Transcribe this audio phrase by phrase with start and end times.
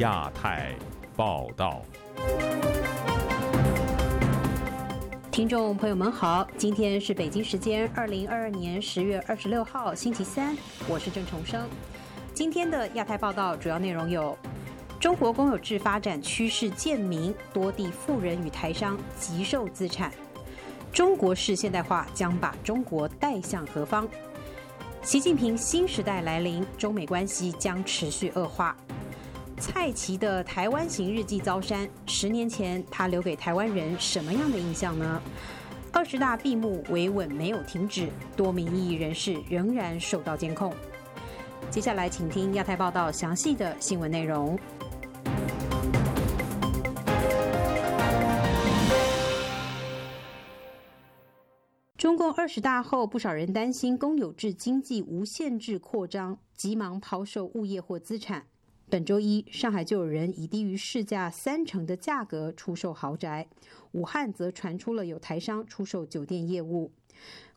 [0.00, 0.74] 亚太
[1.14, 1.82] 报道。
[5.30, 10.56] 听众朋友们好，今天是北京时间二零二二年十月二十六号星期三，
[10.88, 11.68] 我是郑重生。
[12.32, 14.34] 今天的亚太报道主要内容有：
[14.98, 20.10] 中国公有制发展趋势渐明，多地富人与台商急售资产；
[20.90, 24.08] 中国式现代化将把中国带向何方？
[25.02, 28.74] 习近平新时代来临，中美关系将持续恶化。
[29.60, 35.22] 蔡奇的台湾行日记遭删，十年前他留给台湾人什么样的印象呢？
[35.92, 40.72] 二十大闭幕，维稳没有停止，多名异议人士仍然受到监控。
[41.70, 44.58] 接下来，请听亚太报道详细的新闻内容。
[51.98, 58.46] 中共二十大后，不少人担心公有制经济无限制扩张，急忙抛售物业或资产。
[58.90, 63.46] 本周一，上海就有人以低于市价三成的价格出售豪宅；
[63.92, 66.90] 武汉则传出了有台商出售酒店业务。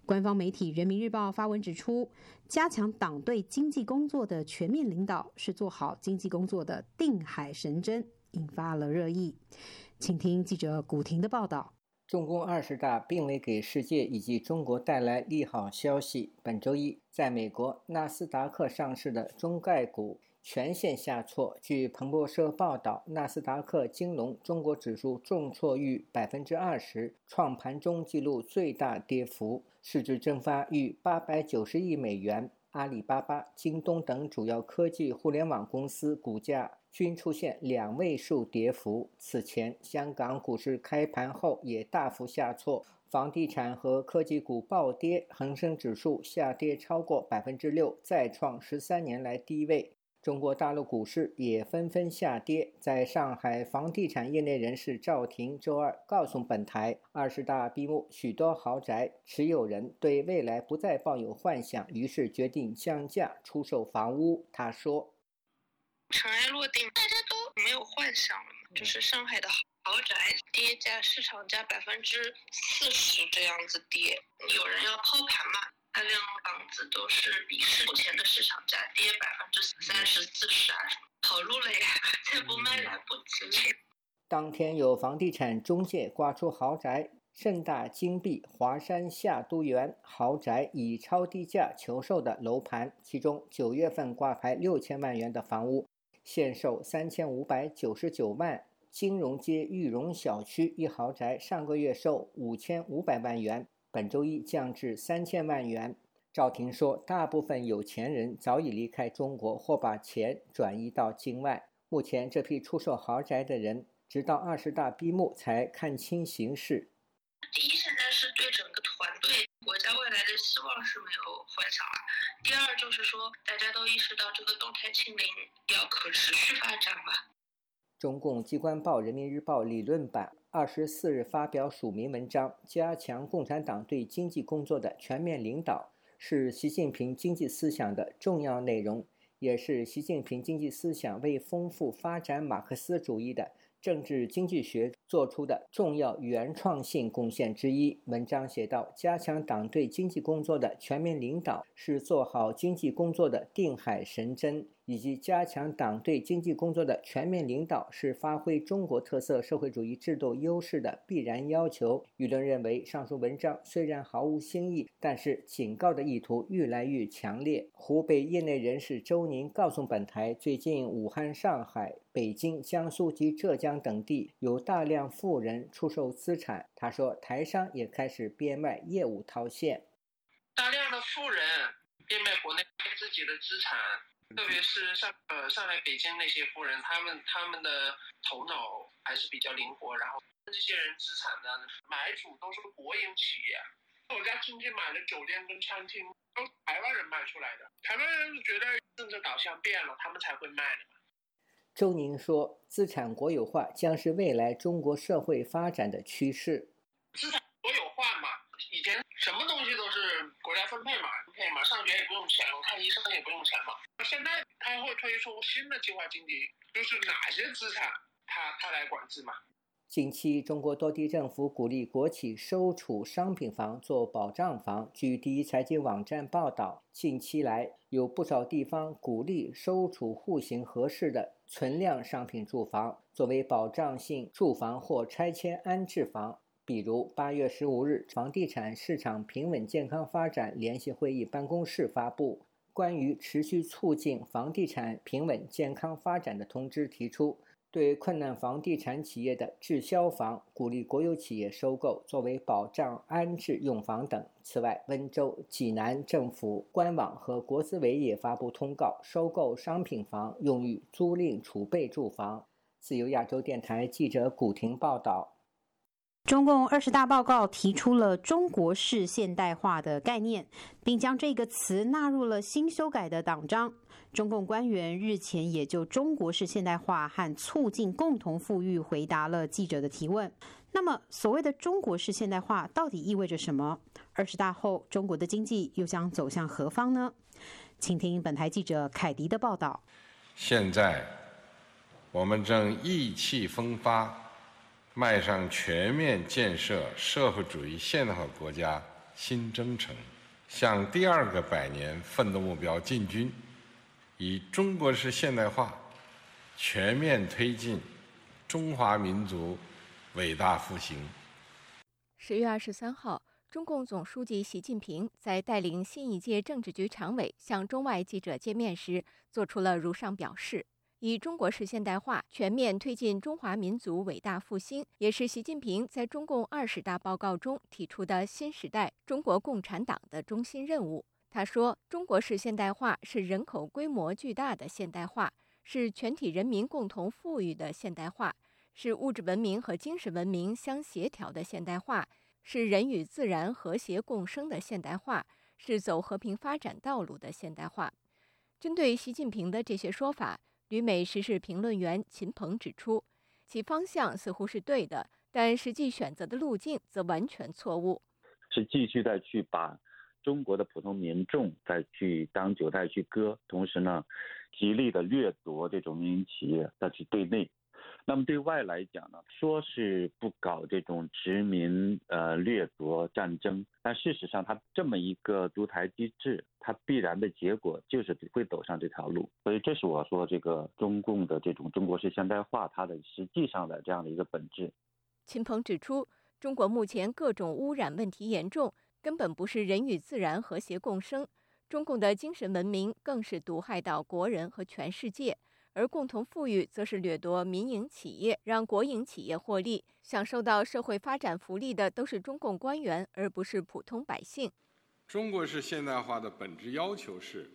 [0.05, 2.11] 官方媒体《人民日报》发文指出，
[2.47, 9.33] 加强党对经济工作的全面领导是做好经济工作的定海神针，引发了热议。
[9.97, 11.73] 请听记者古婷的报道。
[12.05, 16.33] 中共二十大并未给世界以及中国带来利好消息。
[16.43, 20.19] 本周一，在美国纳斯达克上市的中概股。
[20.43, 21.57] 全线下挫。
[21.61, 32.51] 据彭博社报道，纳斯达克金融中国指数重挫逾百分之二十，创盘中纪录最大跌幅，市值蒸发逾八百九十亿美元。
[32.71, 39.09] 阿里巴巴、京东等主要科技互联网公司股价均出现两位数跌幅。
[39.17, 49.93] 此前，香港股市开盘后也大幅下挫，房地产和科技股暴跌，恒生指数下跌超过百分之六，再创十三年来低位。
[50.23, 52.71] 中国大陆股市也纷纷下跌。
[52.79, 64.47] 在上海，房地产业内人士赵婷周二告诉本台，二十大闭幕，许多豪宅持有人对未来不再抱有幻想，于是决定降价出售房屋。
[64.53, 65.13] 他说
[66.09, 70.15] ：“尘埃落定，大家都没有幻想了，就是上海的豪宅
[70.53, 74.17] 跌价，市场价百分之四十这样子跌，
[74.55, 76.11] 有人要抛盘嘛。”大量
[76.43, 80.77] 房子都是比目前的市场价跌百分之三十四十啊，
[81.21, 81.77] 跑路了呀，
[82.31, 83.75] 再不卖来不及了。
[84.27, 95.87] 当天有房地产中介挂出豪宅盛大金碧华山夏都园豪宅以超低价求售的楼盘，其中九月份挂牌六千万元的房屋，
[96.23, 98.65] 现售三千五百九十九万。
[98.89, 103.67] 金融街玉荣小区一豪宅上个月售五千五百万元。
[103.93, 105.95] 本周一降至三千万元。
[106.33, 111.69] 赵婷说，大部分有钱人早已离开中国，或把钱转移到境外。
[111.89, 116.89] 目前，这批出售豪宅的人，直到二十大闭幕才看清形势。
[117.51, 121.93] 第一，现在是对整个团队、国家未来的希望是没有幻想了；
[122.43, 125.23] 第二，就是说大家都意识到这个动态清零
[125.77, 127.13] 要可持续发展嘛。
[128.03, 130.33] 中共机关报《人民日报》理论版。
[130.51, 139.05] 二十四日发表署名文章，加强共产党对经济工作的全面领导，是习近平经济思想的重要内容，
[139.39, 148.01] 也是习近平经济思想为丰富发展马克思主义的政治经济学做出的重要原创性贡献之一。
[148.07, 154.67] 文章写道：加强党对经济工作的全面领导，是做好经济工作的定海神针。
[154.85, 162.05] 以及加强党对经济工作的全面领导，是发挥中国特色社会主义制度优势的必然要求。
[162.17, 167.69] 舆论认为，上述文章虽然毫无新意，但是警告的意图愈来愈强烈。
[167.73, 176.67] 湖北业内人士周宁告诉本台，最近武汉、上海、北京、江苏及浙江等地有大量富人出售资产。
[176.75, 179.85] 他说，台商也开始变卖业务套现，
[180.55, 181.41] 大量的富人
[182.05, 182.61] 变卖国内
[182.99, 183.79] 自己的资产。
[184.35, 187.95] 特别是上呃上海、北京那些富人，他们他们的
[188.29, 189.95] 头脑还是比较灵活。
[189.97, 193.57] 然后这些人资产的买主都是国营企业。
[194.15, 197.71] 我家亲戚买的酒店跟餐厅都是台湾人卖出来的。
[197.81, 198.65] 台湾人觉得
[198.95, 200.99] 政治导向变了，他们才会卖的嘛。
[201.73, 206.75] 周宁说：“资产国有化将是未来中国社会发展的趋势。”
[207.17, 208.29] 资产国有化嘛，
[208.71, 211.07] 以前什么东西都是国家分配嘛。
[211.25, 213.71] 分配嘛，上学也不用钱，我看医生也不用钱嘛。
[213.97, 217.87] 那现在他会推出新的计划经济，就是哪些资产
[218.27, 219.31] 他他来管制嘛？
[219.87, 224.91] 近期，中国多地政府鼓励国企收储商品房做保障房。
[224.93, 236.41] 据第一财经网站报道，近期来有不少地方鼓励收储户型合适的存量商品住房作为保障性住房或拆迁安置房。
[236.65, 242.39] 比如，八月十五日，房地产市场平稳健康发展联席会议办公室发布
[242.71, 247.37] 关于持续促进房地产平稳健康发展的通知，提出。
[247.69, 254.23] 对困难房地产企业的滞销房，鼓励国有企业收购作为保障安置用房等。
[254.43, 262.45] 此外，温州、济南政府官网和国资委也发布通告，收购商品房用于租赁储备住房。
[262.79, 265.32] 自由亚洲电台记者古婷报道。
[266.25, 270.47] 中共二十大报告提出了中国式现代化的概念，
[270.81, 273.73] 并将这个词纳入了新修改的党章。
[274.13, 280.31] 中共官员日前也就中国式现代化和促进共同富裕回答了记者的提问。
[280.71, 283.79] 那么，所谓的中国式现代化到底意味着什么？
[284.13, 287.11] 二十大后，中国的经济又将走向何方呢？
[287.79, 289.81] 请听本台记者凯迪的报道。
[290.35, 291.05] 现在，
[292.13, 294.17] 我们正意气风发。
[294.95, 298.79] 迈上全面建设社会主义现代化国家
[299.15, 299.95] 新征程，
[300.47, 303.31] 向第二个百年奋斗目标进军，
[304.17, 305.75] 以中国式现代化
[306.55, 307.81] 全面推进
[308.47, 309.57] 中华民族
[310.13, 310.95] 伟大复兴。
[312.19, 313.19] 十月二十三号，
[313.49, 320.63] 中共总书记习近平在带领新一届政治局常委向中外记者见面时，作出了如上表示。
[321.05, 331.03] 以中国式现代化全面推进中华民族伟大复兴，也是习近平在中共二十大报告中提出的新时代中国共产党的中心任务。
[331.29, 335.29] 他说：“中国式现代化是人口规模巨大的现代化，
[335.65, 338.33] 是全体人民共同富裕的现代化，
[338.73, 342.07] 是物质文明和精神文明相协调的现代化，
[342.43, 345.25] 是人与自然和谐共生的现代化，
[345.57, 347.91] 是走和平发展道路的现代化。”
[348.57, 350.39] 针对习近平的这些说法。
[350.73, 353.03] 与美时事评论员秦鹏指出，
[353.45, 358.01] 其方向似乎是对的，但实际选择的路径则完全错误。
[358.49, 359.79] 是继续再去把
[360.23, 364.03] 中国的普通民众再去当韭菜去割，同时呢，
[364.57, 367.51] 极力的掠夺这种民营企业再去对内。
[368.05, 379.29] 那么对外来讲呢，说是不搞这种殖民、呃掠夺战争，但事实上，它这么一个独裁机制，它必然的结果就是会走上这条路。
[379.41, 384.73] 所以，这是我说这个中共的这种中国式现代化，它的实际上的这样的一个本质。
[385.25, 386.05] 秦鹏指出，
[386.41, 391.25] 中国目前各种污染问题严重，根本不是人与自然和谐共生，
[391.69, 395.37] 中共的精神文明更是毒害到国人和全世界。
[395.73, 404.51] 而共同富裕则是掠夺民营企业，让国营企业获利，享受到社会发展福利的都是中共官员，而不是普通百姓。
[405.07, 407.51] 中国式现代化的本质要求是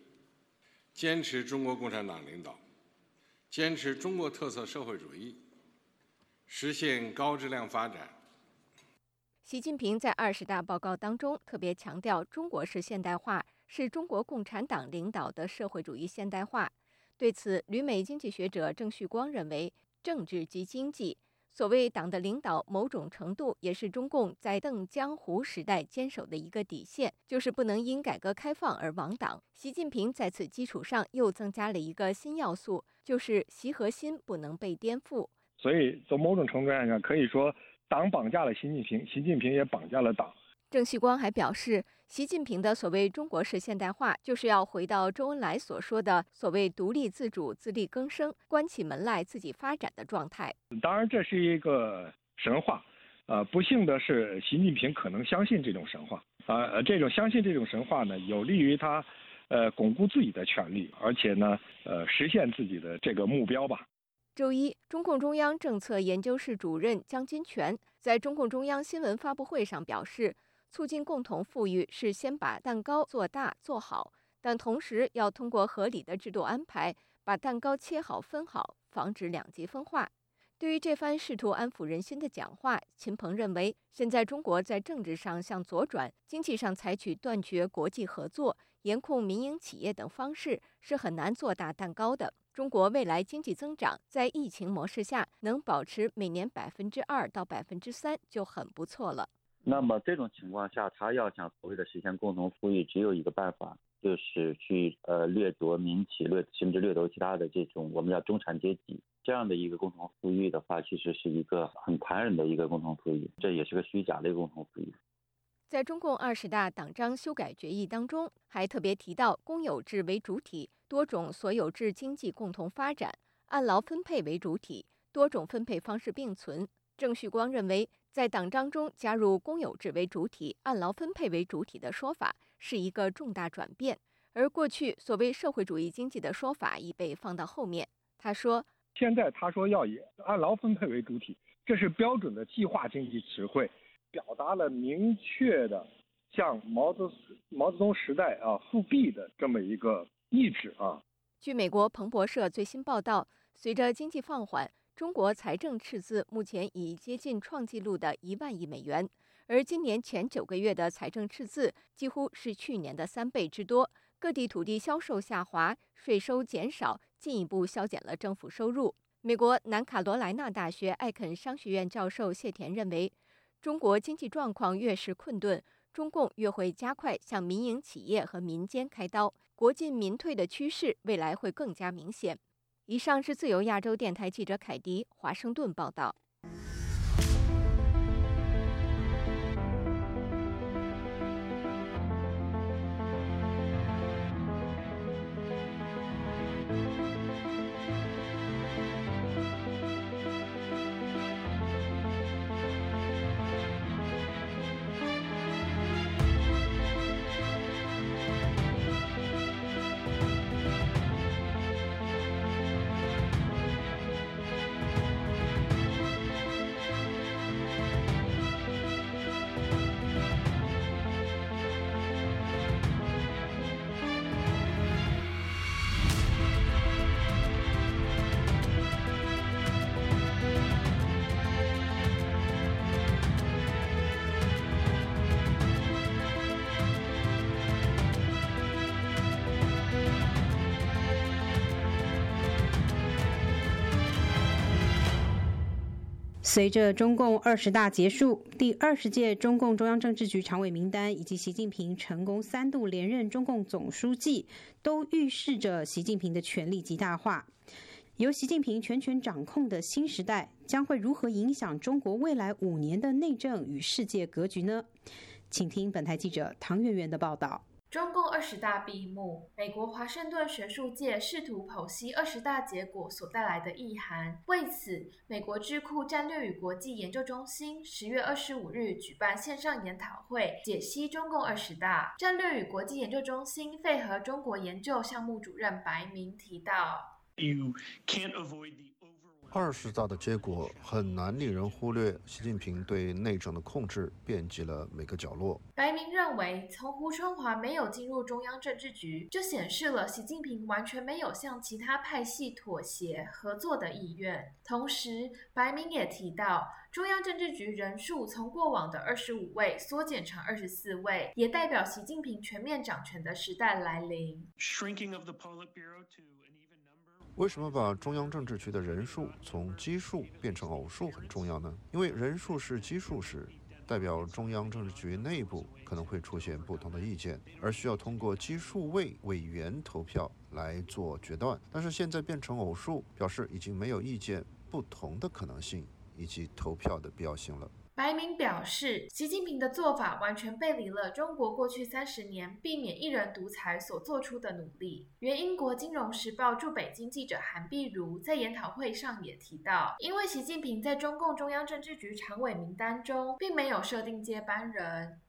[0.93, 2.57] 坚持中国共产党领导，
[3.49, 5.37] 坚持中国特色社会主义，
[6.45, 8.09] 实现高质量发展。
[9.43, 16.71] 习近平在二十大报告当中特别强调，中国式现代化是中国共产党领导的社会主义现代化。
[17.19, 21.17] 对此，旅美经济学者郑旭光认为，政治即经济。
[21.51, 29.43] 所谓党的领导，某种程度也是中共在邓江湖时代坚守的一个底线，就是不能因改革开放而亡党。
[29.53, 35.27] 习近平在此基础上又增加了一个新要素，就是习核心不能被颠覆。
[35.57, 37.53] 所以，从某种程度上讲，可以说，
[37.89, 40.33] 党绑架了习近平，习近平也绑架了党。
[40.69, 41.83] 郑旭光还表示。
[42.09, 50.51] 习近平的所谓中国式现代化，就是要回到周恩来所说的所谓独立自主、自力更生、关起门来自己发展的状态。
[50.81, 52.83] 当然，这是一个神话，
[53.27, 59.05] 呃，不幸的是，习近平可能相信这种神话，啊，这种相信这种神话呢，有利于他，
[59.49, 63.85] 呃，巩固自己的权利，而且呢，呃，实现自己的这个目标吧。
[64.33, 70.35] 周一，中共中央政策研究室主任江金泉在中共中央新闻发布会上表示。
[70.69, 80.09] 促进共同富裕是先把蛋糕做大做好，但同时要通过合理的制度安排，把蛋糕切好分好，防止两极分化。
[80.57, 92.33] 对于这番试图安抚人心的讲话，秦鹏认为，现在中国在政治上向左转，经济上采取断绝国际合作、严控民营企业等方式，是很难做大蛋糕的。
[92.53, 99.29] 中国未来经济增长在疫情模式下能保持每年百分之二到百分之三就很不错了。
[99.69, 114.91] 那么这种情况下，他要想所谓的实现共同富裕，只有一个办法，就是去呃掠夺民企，掠甚至掠夺其他的这种我们叫中产阶级这样的一个共同富裕的话，其实是一个很残忍的一个共同富裕，这也是个虚假的共同富裕。
[115.67, 123.13] 在中共二十大党章修改决议当中，还特别提到公有制为主体，多种所有制经济共同发展，
[123.49, 126.67] 按劳分配为主体，多种分配方式并存。
[126.97, 132.35] 郑旭光认为，在党章中加入公有制为主体、按劳分配为主体的说法。
[132.61, 133.97] 是一个重大转变，
[134.33, 137.87] 而过去所谓社会主义经济的说法已被放到后面。
[138.17, 143.71] 他说：“现在他说要以按劳分配为主体，这是标准的计划经济词汇，
[144.11, 145.87] 表达了明确的
[146.33, 147.09] 向毛泽
[147.47, 151.01] 毛泽东时代啊复辟的这么一个意志啊。”
[151.39, 153.25] 据美国彭博社最新报道，
[153.55, 159.09] 随着经济放缓，中国财政赤字目前已接近创纪录的一万亿美元。
[159.47, 163.89] 而今年前九个月的财政赤字几乎是去年的三倍之多，
[164.19, 168.93] 各地土地销售下滑，税收减少，进一步削减了政府收入。
[169.21, 173.09] 美国南卡罗来纳大学艾肯商学院教授谢田认为，
[173.61, 175.63] 中国经济状况越是困顿，
[175.93, 182.37] 中共越会加快向民营企业和民间开刀，国进民退的趋势未来会更加明显。
[182.89, 186.15] 以上是自由亚洲电台记者凯迪华盛顿报道。
[246.59, 254.45] 随着中共二十大结束，第二十届中共中央政治局常委名单以及习近平成功三度连任中共总书记，
[254.81, 257.47] 都预示着习近平的权力极大化。
[258.17, 264.83] 由习近平全权掌控的新时代，将会如何影响中国未来五年的内政与世界格局呢？
[265.49, 267.63] 请听本台记者唐媛媛的报道。
[267.89, 274.43] 中共二十大闭幕，美国华盛顿学术界试图剖析二十大结果所带来的意涵。
[274.45, 282.13] 为此，美国智库战略与国际研究中心十月二十五日举办线上研讨会，解析中共二十大。
[282.19, 287.23] 战略与国际研究中心费和中国研究项目主任白明提到。
[289.51, 295.59] 二十大的结果很难令人忽略，习近平对内政的控制遍及了每个角落。
[295.73, 304.53] 白明认为，从胡春华没有进入中央政治局，就显示了习近平完全没有向其他派系妥协合作的意愿。
[304.63, 314.47] 同时，白明也提到，中央政治局人数从过往的二十五位缩减成二十四位，也代表习近平全面掌权的时代来临。
[317.39, 321.73] 为什么把中央政治局的人数从奇数变成偶数很重要呢？
[321.93, 323.47] 因为人数是奇数时，
[323.87, 331.57] 代表中央政治局内部可能会出现不同的意见，而需要通过奇数位委员投票来做决断。
[331.71, 337.71] 但是现在变成偶数，表示已经没有意见不同的可能性以及投票的必要性了。
[337.99, 345.09] 白明表示，习近平的做法完全背离了中国过去三十年避免一人独裁所做出的努力。
[345.19, 355.19] 原英国《金融时报》驻北京记者韩碧如在研讨会上也提到，因为习近平在中共中央政治局常委名单中并没有设定接班人。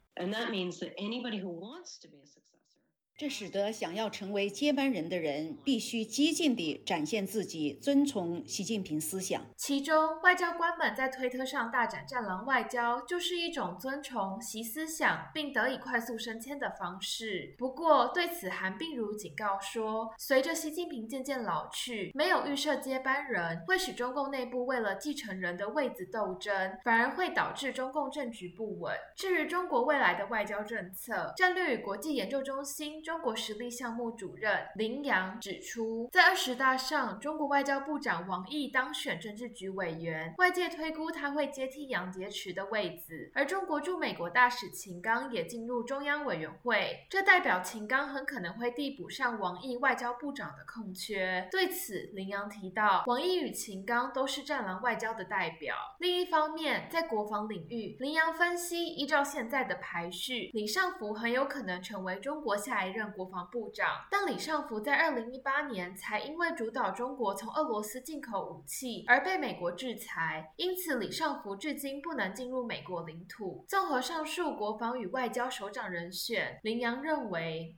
[3.20, 9.42] 这使得想要成为接班人的人必须激进地展现自己遵从习近平思想。
[9.58, 17.54] 其中，外交官们在推特上大展“战狼外交”，就是一种遵从习思想并得以快速升迁的方式。
[17.58, 28.96] 不过，对此韩并如警告说，随着习近平渐渐老去，没有预设接班人，会使中共内部为了继承人的位子斗争，反而会导致中共政局不稳。
[29.14, 33.02] 至于中国未来的外交政策，战略与国际研究中心。
[33.10, 51.48] 中国实力项目主任林阳指出，在二十大上，中国外交部长王毅当选政治局委员，外界推估他会接替杨洁篪的位子，而中国驻美国大使秦刚也进入中央委员会，这代表秦刚很可能会递补上王毅外交部长的空缺。
[51.50, 55.74] 对此，林阳提到，王毅与秦刚都是战狼外交的代表。
[55.98, 63.88] 另一方面，在国防领域，林阳分析，依照现在的排序，李尚福很有可能成为中国下一任任国防部长。
[64.10, 73.64] 但李尚福在二零一八年才因为主导中国从俄罗斯进口武器而被美国制裁，因此李尚福至今不能进入美国领土。
[73.66, 77.76] 综合上述国防与外交首长人选，林阳认为。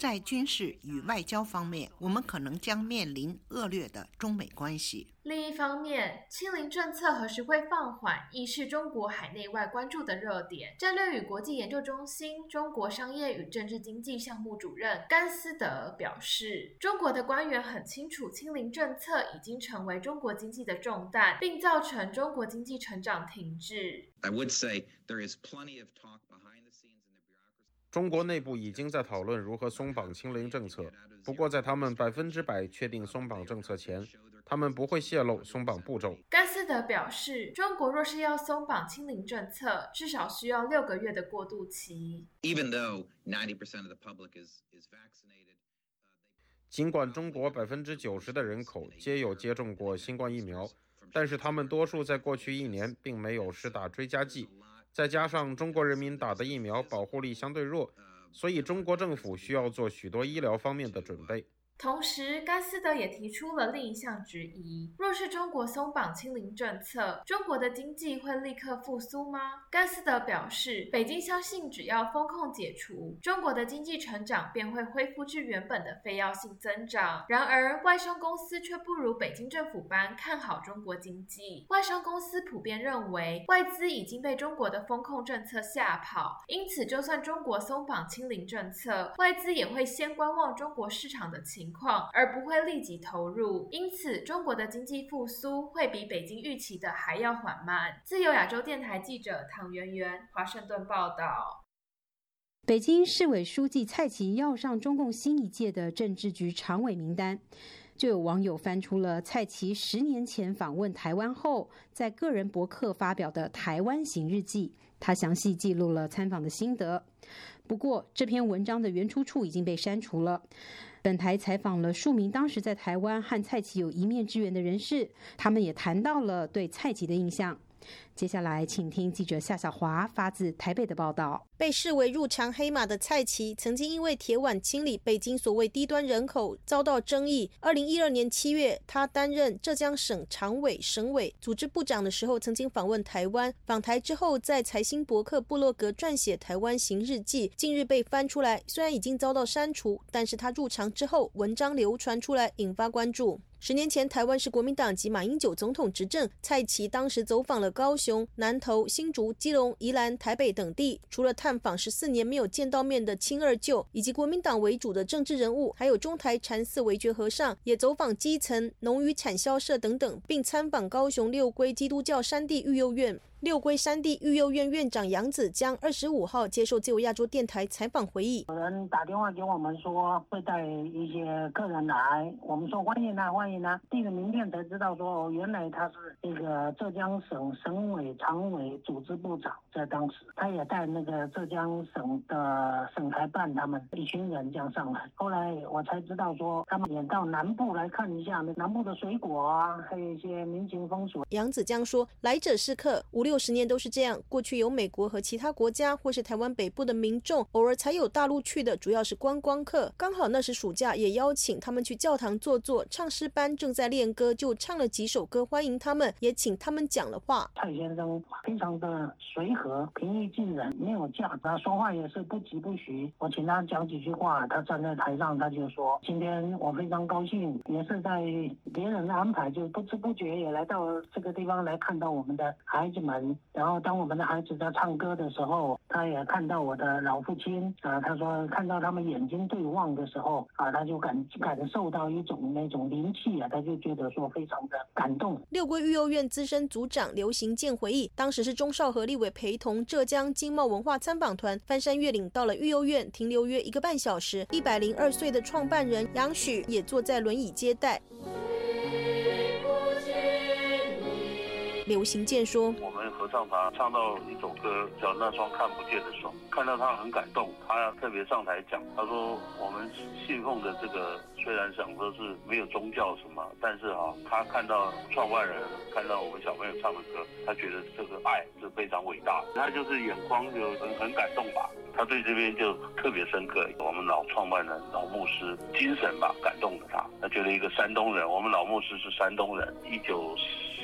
[0.00, 5.08] 在军事与外交方面，我们可能将面临恶劣的中美关系。
[5.24, 10.74] 另一方面，清零政策何时会放缓，亦是中国海内外关注的热点。
[10.78, 24.08] 战略与国际研究中心中国商业与政治经济项目主任甘思德表示，中国的官员很清楚，清零政策已经成为中国经济的重担，并造成中国经济成长停滞。
[24.22, 26.09] I would say there is plenty of talk.
[27.90, 30.92] 中国内部已经在讨论如何松绑清零政策，
[31.24, 34.06] 不过在他们百分之百确定松绑政策前，
[34.44, 36.16] 他们不会泄露松绑步骤。
[36.28, 42.28] 甘斯德表示，中国若是要松绑清零政策，至少需要六个月的过渡期。
[42.42, 45.56] Even though ninety percent of the public is is vaccinated，
[46.68, 50.70] 尽管中国百分之九十的人口皆有接种过新冠疫苗，
[51.12, 54.48] 但是他们多数在过去一年并没有施打追加剂。
[54.92, 57.90] 再加上中国人民打的疫苗保护力相对弱，
[58.32, 61.46] 所以中国政府需要做许多医疗方面的准备。
[61.80, 69.62] 同时，甘斯德也提出了另一项质疑：若是中国松绑清零政策，中国的经济会立刻复苏吗？
[69.70, 77.24] 甘斯德表示，北京相信只要风控解除，中国的经济成长便会恢复至原本的非要性增长。
[77.30, 81.64] 然而，外商公司却不如北京政府般看好中国经济。
[81.70, 91.69] 外商公司普遍认为，外资已经被中国的风控政策吓跑，因此就算中国松绑清零政策，外资也会先观望中国市场的情。
[91.72, 98.00] 况，而不会立即投入，因此中国的经济复苏会比北京预期的还要缓慢。
[98.04, 101.64] 自由亚洲电台记者唐媛媛，华盛顿报道。
[102.66, 107.40] 北京市委书记蔡奇要上中共新一届的政治局常委名单，
[107.96, 114.68] 就有网友翻出了蔡奇十年前访问台湾后，在个人博客发表的《台湾行日记》，
[115.00, 117.04] 他详细记录了参访的心得。
[117.66, 120.42] 不过，这篇文章的原出处已经被删除了。
[121.02, 127.58] 本台采访了数名当时在台湾和蔡奇有一面之缘的人士，他们也谈到了对蔡奇的印象。
[128.20, 131.46] 接下来，请听记者夏小华发自台北的报道。
[131.56, 137.50] 被视为入常黑马的蔡奇，曾经因为铁腕清理北京所谓低端人口遭到争议。
[137.60, 143.54] 二零一二年七月，他担任浙江省常委、省委组织部长的时候，曾经访问台湾。
[143.64, 148.62] 访台之后，在财新博客部落格撰写《台湾行日记》，近日被翻出来。
[148.66, 153.40] 虽然已经遭到删除，但是他入常之后，文章流传出来，引发关注。
[153.62, 173.20] 十年前，台湾是国民党及马英九总统执政，蔡奇当时走访了高雄、南投、新竹、基隆、宜兰、台北等地，除了探访十四年没有见到面的亲二舅，以及国民党为主的政治人物，还有中台禅寺维觉和尚，也走访基层农渔产销社等等，并参访高雄六龟基督教山地育幼院。
[173.40, 201.24] 六龟山地育幼院院长杨子江二十五号接受自由亚洲电台采访回忆，有人打电话给我们说会带一些客人来，我们说欢迎啊欢迎啊，递个名片才知道说哦原来他是那个浙江省省委常委组织部长，在当时他也带那个浙江省的省台办他们一群人这样上来，后来我才知道说他们也到南部来看一下那南部的水果啊，还有一些民情风俗。
[201.30, 203.29] 杨子江说来者是客，五六。
[203.30, 204.20] 六十年都是这样。
[204.28, 209.92] 过去有美国和其他国家，或是台湾北部的民众，偶尔才有大陆去的，主要是观光客。
[209.96, 212.84] 刚好那时暑假，也邀请他们去教堂坐坐。
[212.86, 217.48] 唱诗班正在练歌，就唱了几首歌欢迎他们，也请他们讲了话。
[217.54, 223.08] 蔡先生非常的随和、平易近人，没有架，他说话也是不急不徐。
[223.18, 228.22] 我请他讲几句话，他站在台上，他就说：“今天我非常高兴，也是在
[228.74, 233.38] 别人的安排，就不知不觉也来到这个地方来看到我们的孩子们。”人。
[233.52, 245.40] 然后当我们的孩子在唱歌的时候，他也看到我的老父亲啊，他说看到他们眼睛对望的时候啊，他就感感受到一种那种灵气啊，他就觉得说非常的感动。
[245.50, 254.46] 六龟育幼院资深组长刘行健回忆，当时是钟少和立伟陪同浙江经贸文化参访团翻山越岭到了育幼院，停留约一个半小时。
[254.50, 258.00] 一百零二岁的创办人杨许也坐在轮椅接待。
[261.86, 262.89] 刘行健说：“我们
[263.20, 269.90] 合唱团唱到一首歌叫《那双看不见的手》，看到他很感动，他特别上台讲，他说我们
[270.26, 275.54] 信奉的这个虽然想说是没有宗教什么，但是哈，他看到创办人，
[275.94, 283.68] 看到我们小朋友唱的歌，他觉得这个爱是非常伟大，他就是眼眶就很很感动吧，他对这边就特别深刻。
[283.80, 290.34] 我们老创办人老牧师精神吧感动了他，他觉得一个山东人，我们老牧师是山东人，一九。”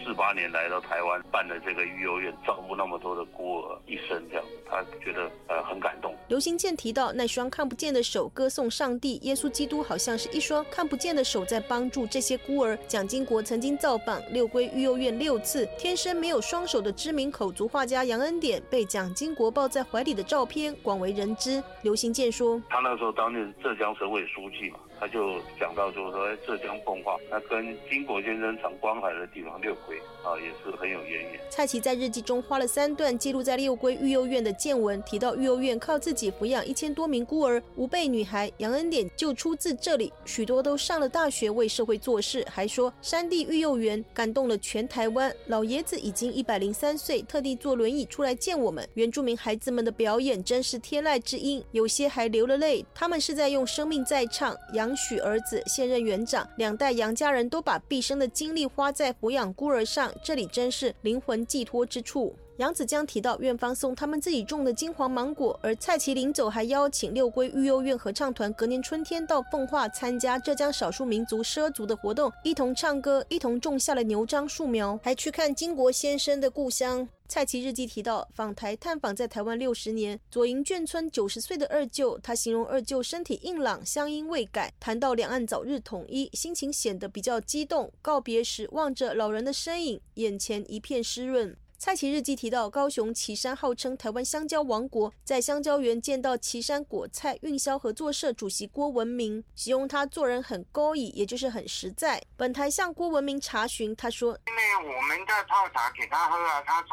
[0.07, 6.14] 四八年来到台湾办的这个育幼院，照顾那么多的孤儿一生，这样他觉得呃很感动。
[6.29, 12.79] 刘行健提到，那双看不见的手歌颂上帝，耶稣基督好像是一双看不见的手在帮助这些孤儿。
[12.87, 21.61] 蒋经国曾经造访六龟育幼院六次，天生没有双手的知名口足画家杨恩典被蒋经国抱在怀里的照片广为人知。
[21.83, 24.79] 刘行健说，他那时候当年浙江省委书记嘛。
[24.98, 31.40] 他就讲到，就是说，哎，浙江奉化，那跟金国先生常观海的地方六龟啊，也是很有渊源。
[31.50, 42.42] 蔡奇在日记中花了三段记录在六龟育幼院的见闻，提到育幼院靠自己抚养一千多名孤儿，五辈女孩杨恩典就出自这里，许多都上了大学为社会做事。
[42.48, 48.88] 还说山地育幼园感动了全台湾，老爷子已经一百零三岁，特地坐轮椅出来见我们。
[48.94, 54.86] 原住民孩子们的表演真是天籁之音，有些还流了泪，他们是在用生命在唱杨。
[54.87, 62.33] 杨许儿子现任园长，两代杨家人都把毕生的精力花在抚养孤儿上，这里真是灵魂寄托之处。
[62.59, 77.09] 杨子江提到，院方送他们自己种的金黄芒果，而蔡奇临走还邀请六龟育幼院合唱团隔年春天到奉化参加浙江少数民族畲族的活动，一同唱歌，一同种下了牛樟树苗，还去看金国先生的故乡。
[77.28, 84.72] 蔡奇日记提到，访台探访在台湾六十年，左营眷村九十岁的二舅，他形容二舅身体硬朗，乡音未改。
[84.78, 87.92] 谈到两岸早日统一，心情显得比较激动。
[88.00, 91.56] 告别时，望着老人的身影，眼前一片湿润。
[91.78, 102.22] 蔡奇日记提到，高雄旗山号称台湾香蕉王国，在香蕉园见到旗山果菜运销合作社主席郭文明，形容他做人很高义，也就是很实在。
[102.34, 106.88] 本台向郭文明查询，他说：“因为我们在泡茶给他喝啊，他说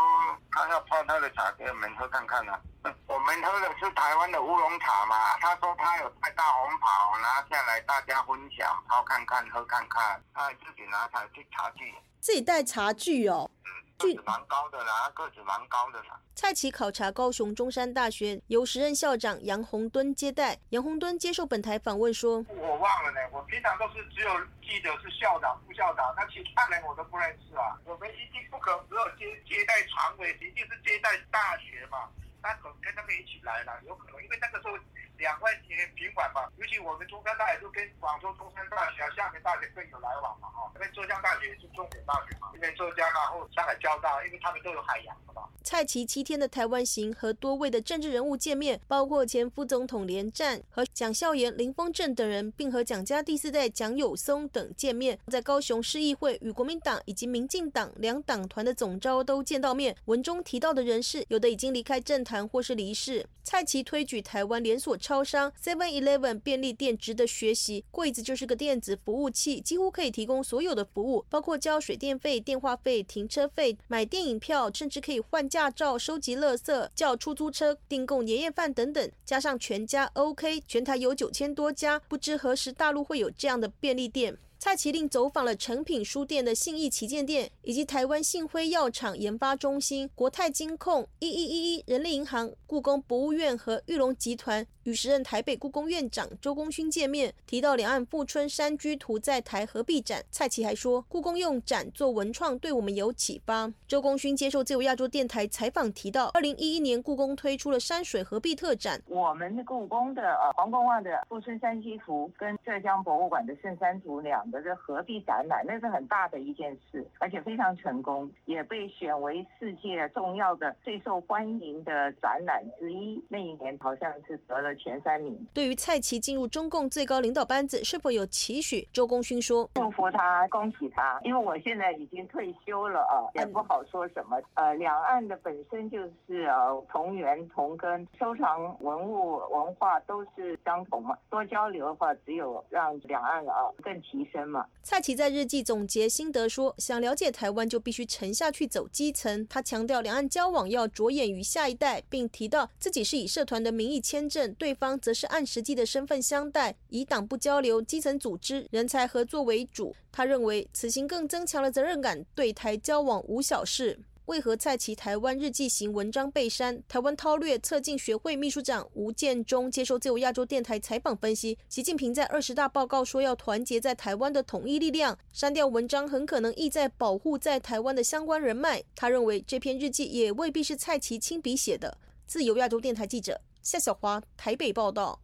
[0.52, 2.60] 他要泡他的茶给我们喝看看啊。
[3.08, 16.20] 我们喝的是台湾的乌龙茶嘛，他说他有带大红袍拿下来，大家分享泡看看喝看看，他自己拿茶去茶具，自己带茶具哦。”个子蛮高的啦，个子蛮高的啦。
[16.36, 20.58] 蔡奇考察高雄中山大学，由时任校长杨洪敦接待。
[20.70, 24.30] 杨洪敦接受本台访问说：“我忘了呢，我平常都是只有
[24.62, 27.78] 记得是校长、副校长，那其他人我都不认识啊。
[27.86, 32.10] 我们一定不可能只有接接待常委，一定是接待大学嘛。
[32.42, 34.78] 那可能跟他们一起来了，有可能因为那个时候。”
[35.24, 45.48] 两万几平缓嘛，尤其我们中山大学就跟广州中山大学啊、厦门大学更有来往嘛，哈，因为浙江大学也是重点大学嘛，因为浙江然后上海交大，因为他们都有海洋的嘛。
[45.64, 59.96] 蔡奇七天的台湾行和多位的政治人物见面，包括前副总统连战和蒋孝严、林峰正等人，并和蒋家第四代蒋友松等见面，在高雄市议会与国民党以及民进党两党团的总召都见到面。
[60.06, 63.26] 文中提到的人士，有的已经离开政坛或是离世。
[63.46, 79.12] 蔡奇推举台湾连锁超招商 Seven Eleven 便利店值得学习，柜子就是个电子服务器，几乎可以提供所有的服务，包括交水电费、电话费、停车费、买电影票，甚至可以换驾照、收集垃圾、叫出租车、订购年夜饭等等。
[79.24, 84.36] 加上全家 OK，全台有九千多家，不知何时大陆会有这样的便利店。
[84.58, 94.66] 蔡奇令走访了诚品书店的信义旗舰店，以及台湾信辉药厂研发中心、国泰金控、一一一一人力银行、故宫博物院和玉龙集团。
[94.84, 100.22] 与时任台北故宫院长周功勋见面，提到两岸富春山居图在台合璧展。
[100.30, 103.72] 蔡奇还说，故宫用展做文创对我们有启发。
[103.88, 109.02] 周功勋接受自由亚洲电台采访提到，二零一一年故宫推出了山水合璧特展。
[109.08, 123.24] 我们故宫的呃皇宫画的富春山居图跟浙江博物馆的圣山图两个的合璧展览，那是很大的一件事，而且非常成功，也被选为世界重要的最受欢迎的展览之一。
[123.30, 124.73] 那一年好像是得了。
[124.74, 125.38] 了前三名。
[125.54, 128.88] 对于蔡奇进入中共最高领导班子，是否有期许？
[128.92, 134.38] 周功勋说：“祝福他，恭喜他，因为我现在已经退休了啊，也不好说什么。
[134.56, 159.94] 呃，两岸的本身就是呃同源同根，收藏文物文化都是相同嘛，多交流的话，只有让两岸啊更提升嘛。”蔡奇在日记总结心得说：“想了解台湾，就必须沉下去走基层。”他强调，两岸交往要着眼于下一代，并提到自己是以社团的名义签证，对方则是按实际的身份相待，以党部交流、基层组织、人才合作为主。
[160.10, 164.00] 他认为此行更增强了责任感，对台交往无小事。
[164.28, 166.82] 为何蔡奇台湾日记型文章被删？
[166.88, 178.82] 台湾韬略策进学会秘书长吴建中接受自由亚洲电台采访分析，习近平在二十大报告说要团结在台湾的统一力量，删掉文章很可能意在保护在台湾的相关人脉。
[178.96, 181.98] 他认为这篇日记也未必是蔡奇亲笔写的。
[182.26, 185.20] 自由亚洲电台记者夏小华台北报道。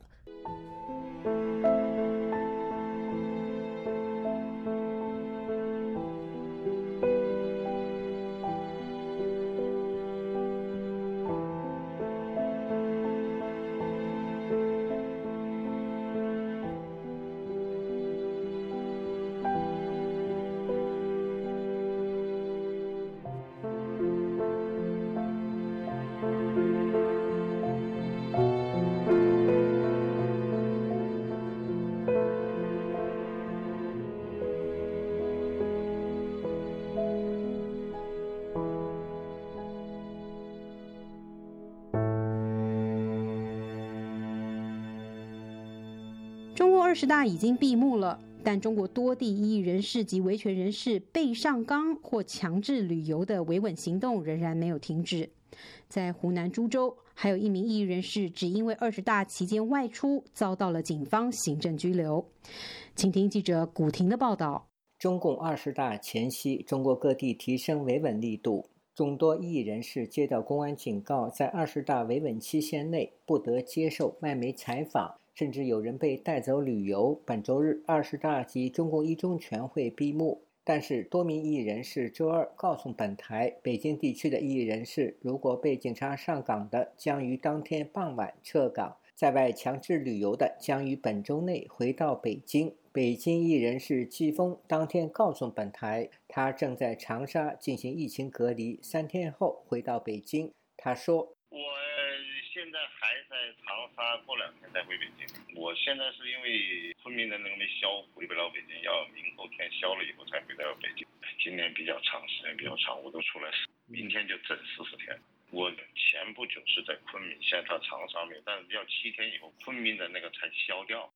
[46.99, 55.29] 十大已经闭幕了，但中国多地异议人士及维权人士被上纲或强制旅游的维稳行动仍然没有停止。
[55.87, 62.25] 在湖南株洲，还有一名异议人士只因为二十大期间外出，遭到了警方行政拘留。
[62.97, 64.67] 请听记者古婷的报道。
[64.97, 75.18] 中共二十大前夕，中国各地提升维稳力度，众多异议人士接到公安警告，在二十大维稳期限内不得接受外媒采访。
[75.39, 77.17] 甚至有人被带走旅游。
[77.25, 92.75] 本周日，二十大及中共一中全会闭幕，但是多名艺人是周二告诉本台，北京地区的艺人是如果被警察上岗的，将于当天傍晚撤岗；在外强制旅游的，将于本周内回到北京。
[92.91, 100.51] 北京艺人是季风当天告诉本台，他正在长沙进行疫情隔离，三天后回到北京。
[100.75, 101.29] 他说：“。”
[102.59, 105.23] 现在还在长沙，过两天再回北京。
[105.55, 111.07] 我现在是因为昆明的那个没消，回不了北京，要明后天消了以后才回到北京。
[111.39, 113.49] 今年比较长时间比较长，我都出来，
[113.87, 115.17] 明天就整四十天。
[115.51, 121.09] 我前不久是在昆明，现在到长沙没有，但是要七天以后昆明的那个才消掉。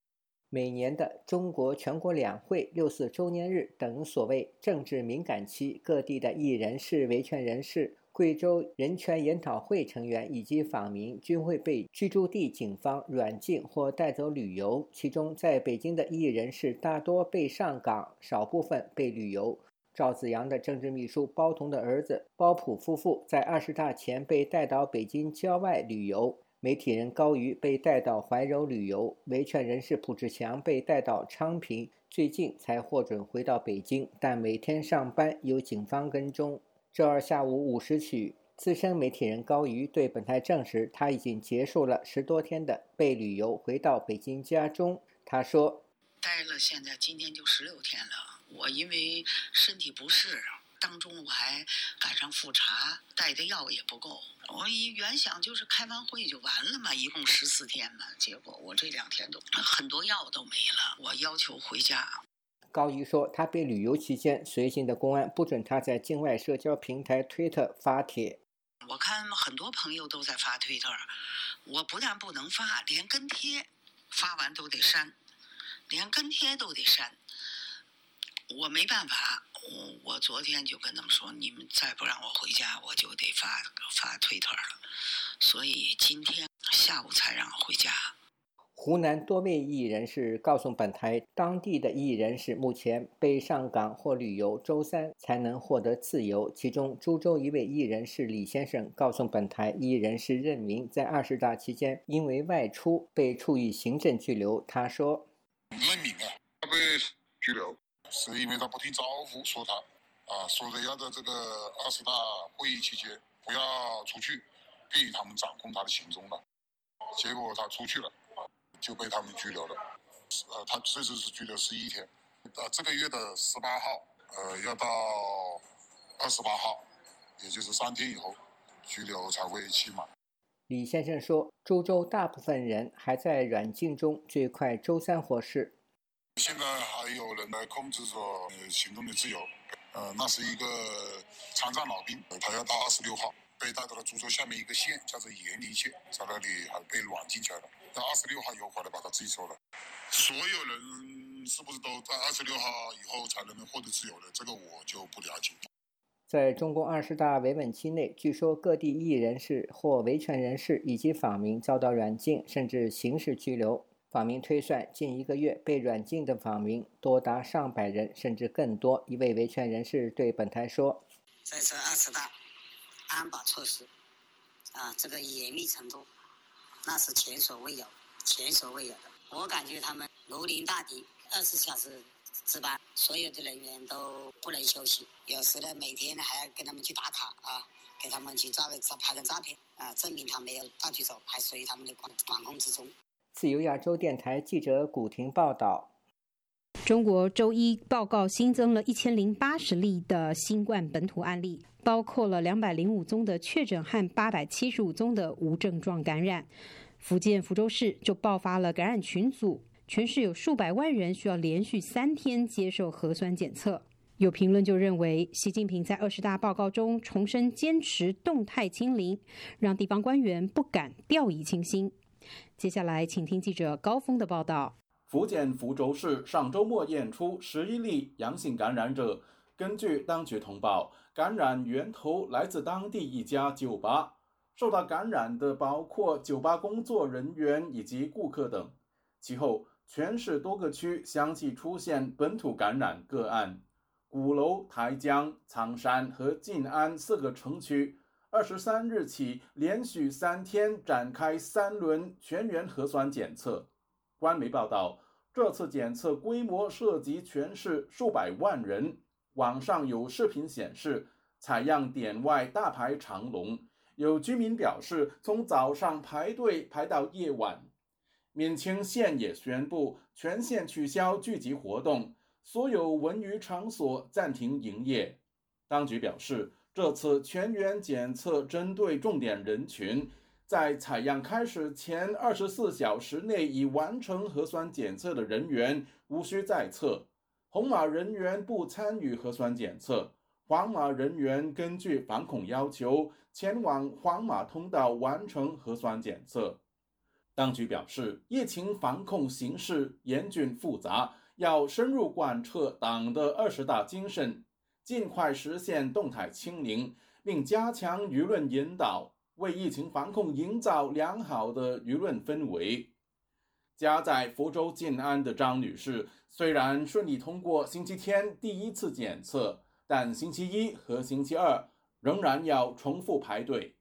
[0.48, 7.98] 每年的中国全国两会六四周年日等所谓政治敏感期，各地的艺人士、维权人士。
[8.14, 19.58] 贵州人权研讨会成员以及访民均会被居住地警方软禁或带走旅游，其中在北京的异议人士大多被上岗，少部分被旅游。
[19.96, 36.60] 赵子阳的政治秘书包同的儿子包普夫妇在二十大前被带到北京郊外旅游，媒体人高瑜被带到怀柔旅游，维权人士蒲志强被带到昌平，最近才获准回到北京，但每天上班由警方跟踪。
[36.94, 45.02] 周二下午五时许，资深媒体人高瑜对本台证实，他已经结束了十多天的被旅游，回到北京家中。
[45.26, 45.84] 他说
[46.22, 48.42] ：“待了现在今天就十六天了。
[48.50, 50.44] 我因为身体不适，
[50.80, 51.66] 当中我还
[52.00, 54.22] 赶上复查，带的药也不够。
[54.50, 58.06] 我一原想就是开完会就完了嘛，一共十四天嘛。
[58.20, 62.08] 结果我这两天都很多药都没了，我要求回家。”
[62.74, 68.40] 高瑜说，他被旅游期间，随行的公安不准他在境外社交平台推特发帖。
[68.90, 70.90] 我看很多朋友都在发推特，
[71.66, 73.68] 我不但不能发，连跟帖
[74.10, 75.14] 发完都得删，
[75.88, 77.16] 连跟帖都得删。
[78.50, 84.62] 我没办法，我我昨天就跟他们说，你们再不让我回家，我就得发发推特了。
[85.40, 87.92] 所以今天下午才让我回家。
[88.86, 96.52] 湖南多位艺人士告诉本台，当地的艺人是目前被上岗或旅游，周三才能获得自由。
[96.52, 104.60] 其中，株洲一位艺人士李先生告诉本台，艺人士任明在二十大期间因为外出被处以行政拘留。
[104.68, 105.30] 他说
[105.72, 106.76] ：“任明啊，他被
[107.40, 107.74] 拘留
[108.10, 109.74] 是因为他不听招呼，说他
[110.26, 111.32] 啊，说的要在这个
[111.86, 112.12] 二十大
[112.58, 114.42] 会议期间不要出去，
[114.92, 116.44] 给他们掌控他的行踪了。
[117.16, 118.12] 结果他出去了。”
[118.84, 119.76] 就被他们拘留了。
[120.50, 122.06] 呃，他这次是拘留十一天，
[122.56, 124.86] 呃，这个月的十八号，呃，要到
[126.20, 126.84] 二十八号，
[127.42, 128.36] 也就是三天以后，
[128.86, 130.06] 拘留才会期满。
[130.68, 135.78] 李先生说，株洲大部分人还在软禁中，最快周三获释。
[136.36, 138.18] 现在还有人来控制着
[138.70, 139.40] 行动的自由，
[139.94, 140.66] 呃，那是一个
[141.54, 147.70] 残障老兵，他要到二十六号被带到了株洲下面一个县，叫做延陵县，在那里还被软禁起来了。
[147.94, 149.56] 到二十六号以后回来把他自己收了。
[150.10, 154.28] 所有人是不是都在二十六号以后才能获得自由呢？
[154.34, 155.54] 这个我就不了解。
[156.28, 163.86] 在中共二十大维稳期内，据说各地异议人士或维权人士以及访民遭到软禁，甚至刑事拘留。
[164.10, 169.04] 访民推算，近一个月被软禁的访民多达上百人，甚至更多。
[169.08, 171.04] 一位维权人士对本台说
[171.44, 172.32] ：“这次二十大
[173.08, 173.88] 安保措施
[174.74, 176.06] 啊，这个严密程度，
[176.86, 177.86] 那是前所未有、
[178.26, 179.00] 前所未有的。
[179.30, 182.04] 我感觉他们如临大敌，二十四小时
[182.46, 185.08] 值班，所有的人员都不能休息。
[185.26, 187.66] 有时呢，每天呢还要跟他们去打卡啊，
[188.02, 192.88] 给他们去照个照、拍个照片啊，证明他没有到处走，还属于他们的管管控之中。”
[193.34, 195.90] 自由亚洲电台记者古婷报道：
[196.86, 206.46] 中国周一报告新增了一千零八十例的新冠本土案例，包括了两百零五宗的确诊和八百七十五宗的无症状感染。
[206.98, 213.82] 福建福州市就爆发了感染群组，全市有数百万人需要连续三天接受核酸检测。
[214.18, 219.18] 有评论就认为，习近平在二十大报告中重申坚持动态清零，
[219.58, 221.92] 让地方官员不敢掉以轻心。
[222.58, 224.83] 接下来，请听记者高峰的报道。
[225.14, 229.22] 福建福州市上周末验出十一例阳性感染者。
[229.56, 234.16] 根据当局通报，感染源头来自当地一家酒吧，
[234.56, 238.72] 受到感染的包括酒吧工作人员以及顾客等。
[239.20, 243.62] 其后，全市多个区相继出现本土感染个案，
[244.10, 248.00] 鼓楼、台江、苍山和晋安四个城区。
[248.32, 253.68] 二十三日起，连续三天展开三轮全员核酸检测。
[254.18, 254.98] 官媒报道，
[255.34, 258.98] 这次检测规模涉及全市数百万人。
[259.34, 261.08] 网上有视频显示，
[261.40, 263.60] 采样点外大排长龙，
[263.96, 267.66] 有居民表示，从早上排队排到夜晚。
[268.32, 275.20] 闽清县也宣布全县取消聚集活动，所有文娱场所暂停营业。
[275.68, 276.54] 当局表示。
[276.76, 280.10] 这次全员检测针对重点人群，
[280.46, 287.06] 在采样开始前二十四小时内已完成核酸检测的人员无需再测。
[287.50, 290.12] 红码人员不参与核酸检测，
[290.48, 296.60] 黄码人员根据防控要求前往黄码通道完成核酸检测。
[297.36, 304.44] 当局表示，疫情防控形势严峻复杂，要深入贯彻党的二十大精神。
[304.84, 312.90] 尽快实现动态清零，并加强舆论引导，为疫情防控营造良好的舆论氛围。
[313.76, 321.68] 家在福州晋安的张女士，虽然顺利通过星期天第一次检测，但星期一和星期二
[322.00, 323.76] 仍然要重复排队。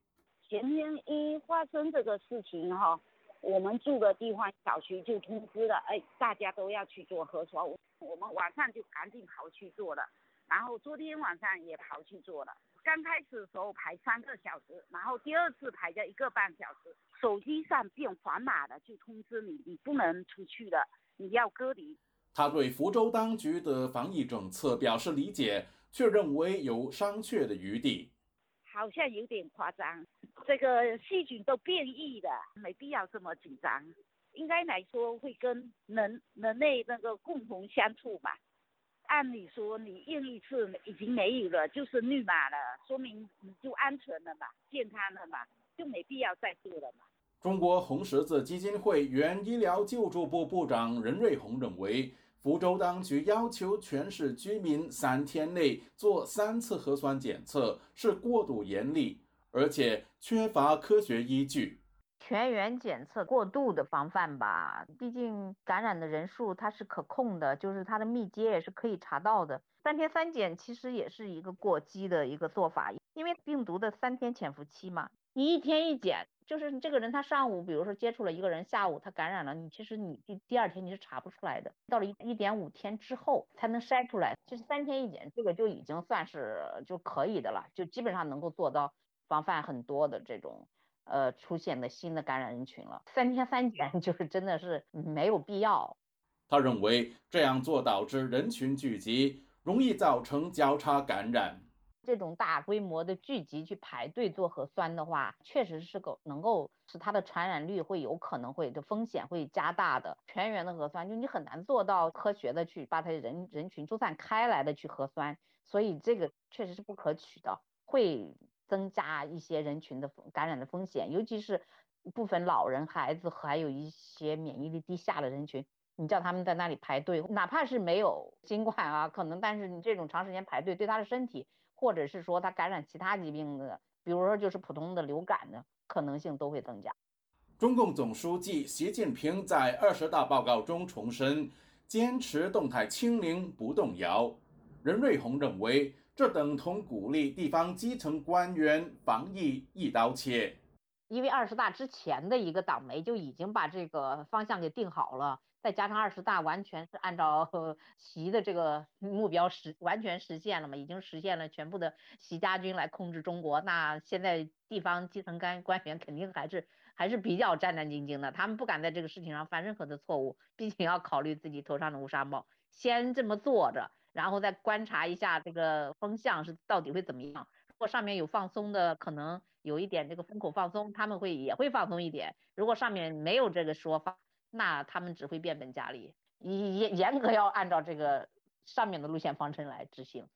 [0.49, 2.99] 前天一发生这个事情哈，
[3.41, 7.65] 我们住的地方小区就通知了，哎，大家都要去做核酸，
[7.99, 10.03] 我们晚上就赶紧跑去做了。
[10.49, 12.53] 然后昨天晚上也跑去做了，
[12.85, 21.97] 刚开始的时候排三个小时，然后第二次排在一个半小时，手机上变黄码了，就通知你你不能出去了，你要隔离。
[22.35, 28.11] 他对福州当局的防疫政策表示理解，却认为有商榷的余地。
[28.73, 30.07] 好像有点夸张，
[30.47, 33.85] 这个细菌都变异了，没必要这么紧张。
[34.33, 38.31] 应该来说会跟人人类那个共同相处嘛。
[39.13, 42.57] 按理说，你验一次已经没有了，就是绿码了，
[42.89, 45.37] 说明你就安全了嘛，健康了嘛，
[45.77, 47.05] 就没必要再做了嘛。
[47.43, 52.11] 中国红十字基金会原医疗救助部部长任瑞红认为，
[52.43, 59.21] 福州当局要求全市居民三天内做三次核酸检测是过度严厉，
[59.51, 61.82] 而且缺乏科学依据。
[62.29, 69.61] 全员检测过度的防范吧，毕竟感染的人数它是可控的，就是它的密接也是可以查到的。
[69.83, 84.37] 三天三检其实也是一个过激的一个做法，因为病毒的三天潜伏期嘛，你一天一检，就是这个人他上午比如说接触了一个人，下午他感染了，你其实你第第二天你是查不出来的，到了一一点五天之后才能筛出来。
[84.47, 88.95] 其实三天一检这个就已经算是就可以的了，就基本上能够做到
[89.27, 90.69] 防范很多的这种。
[91.05, 93.03] 呃出现的新的感染人群了。
[93.07, 95.97] 三天三检 就是真的是没有必要。
[96.49, 101.61] 他认为这样做导致人群聚集，容易造成交叉感染。
[102.05, 110.19] 这种大规模的聚集去排队做核酸的话，确实是够能够使它的传染率会有可能会的风险会加大的。
[110.27, 118.35] 全员的核酸就你很难做到科学的去把它人人群疏散开来的去核酸，所以这个确实是不可取的，会
[118.73, 121.61] 增加一些人群的感染的风险，尤其是
[122.15, 125.63] 部分老人、孩子，还有一些免疫力低下的人群。
[125.97, 131.47] 你叫他们在那里排队，哪怕是没有新冠啊，可能但是你这种长时间排队对他的身体。
[131.75, 136.95] 或者是说他感染其他疾病的，比如说就是普通的流感的可能性都会增加。
[137.59, 141.51] 中共总书记习近平在二十大报告中重申，
[141.89, 144.33] 坚持动态清零不动摇。
[144.85, 150.57] 任瑞红认为，这等同鼓励地方基层官员防疫一刀切。
[151.09, 155.41] 因为二十大之前的一个党媒就已经把这个方向给定好了。
[155.63, 157.49] 再加上二十大完全是按照
[157.97, 163.61] 习的这个目标实完全实现了嘛，已经实现了全部的习家军来控制中国。
[163.61, 177.47] 那现在地方基层干官员肯定还是还是比较战战兢兢的，他们不敢在这个事情上犯任何的错误，毕竟要考虑自己头上的乌纱帽，先这么做着，然后再观察一下这个风向是到底会怎么样。
[177.69, 182.35] 如果上面有放松的，可能有一点这个风口放松，他们会也会放松一点。
[182.55, 184.17] 如果上面没有这个说法。
[184.55, 188.29] 那他们只会变本加厉，严严格要按照这个
[188.67, 190.27] 上面的路线方针来执行。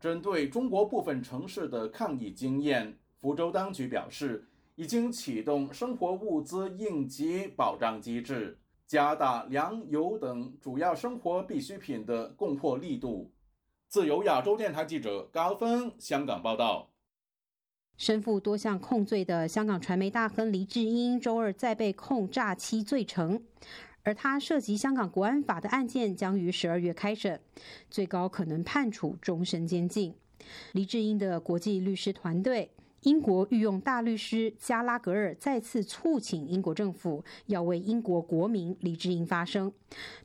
[0.00, 13.32] 针对中国部分城市的抗疫经验，福州当局表示，已经启动生活物资应急保障机制，加大粮油等主要生活必需品的供货力度。
[13.88, 16.90] 自由亚洲电台记者高峰香港报道。
[17.96, 23.42] 身负多项控罪的香港传媒大亨黎智英，周二再被控诈欺罪成，
[24.02, 27.40] 而他涉及香港国安法的案件将于十二月开审，
[27.90, 30.14] 最高可能判处终身监禁。
[30.72, 32.70] 黎智英的国际律师团队。
[33.02, 39.72] 英国御用大律师加拉格尔再次促请英国政府要为英国国民黎智英发声。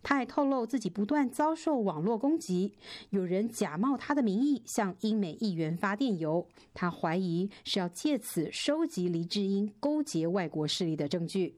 [0.02, 2.74] 他还透露自己不断遭受网络攻击，
[3.12, 11.58] 有人假冒他的名义向英美议员发电邮，他怀疑是要借此收集黎智英勾结外国势力的证据。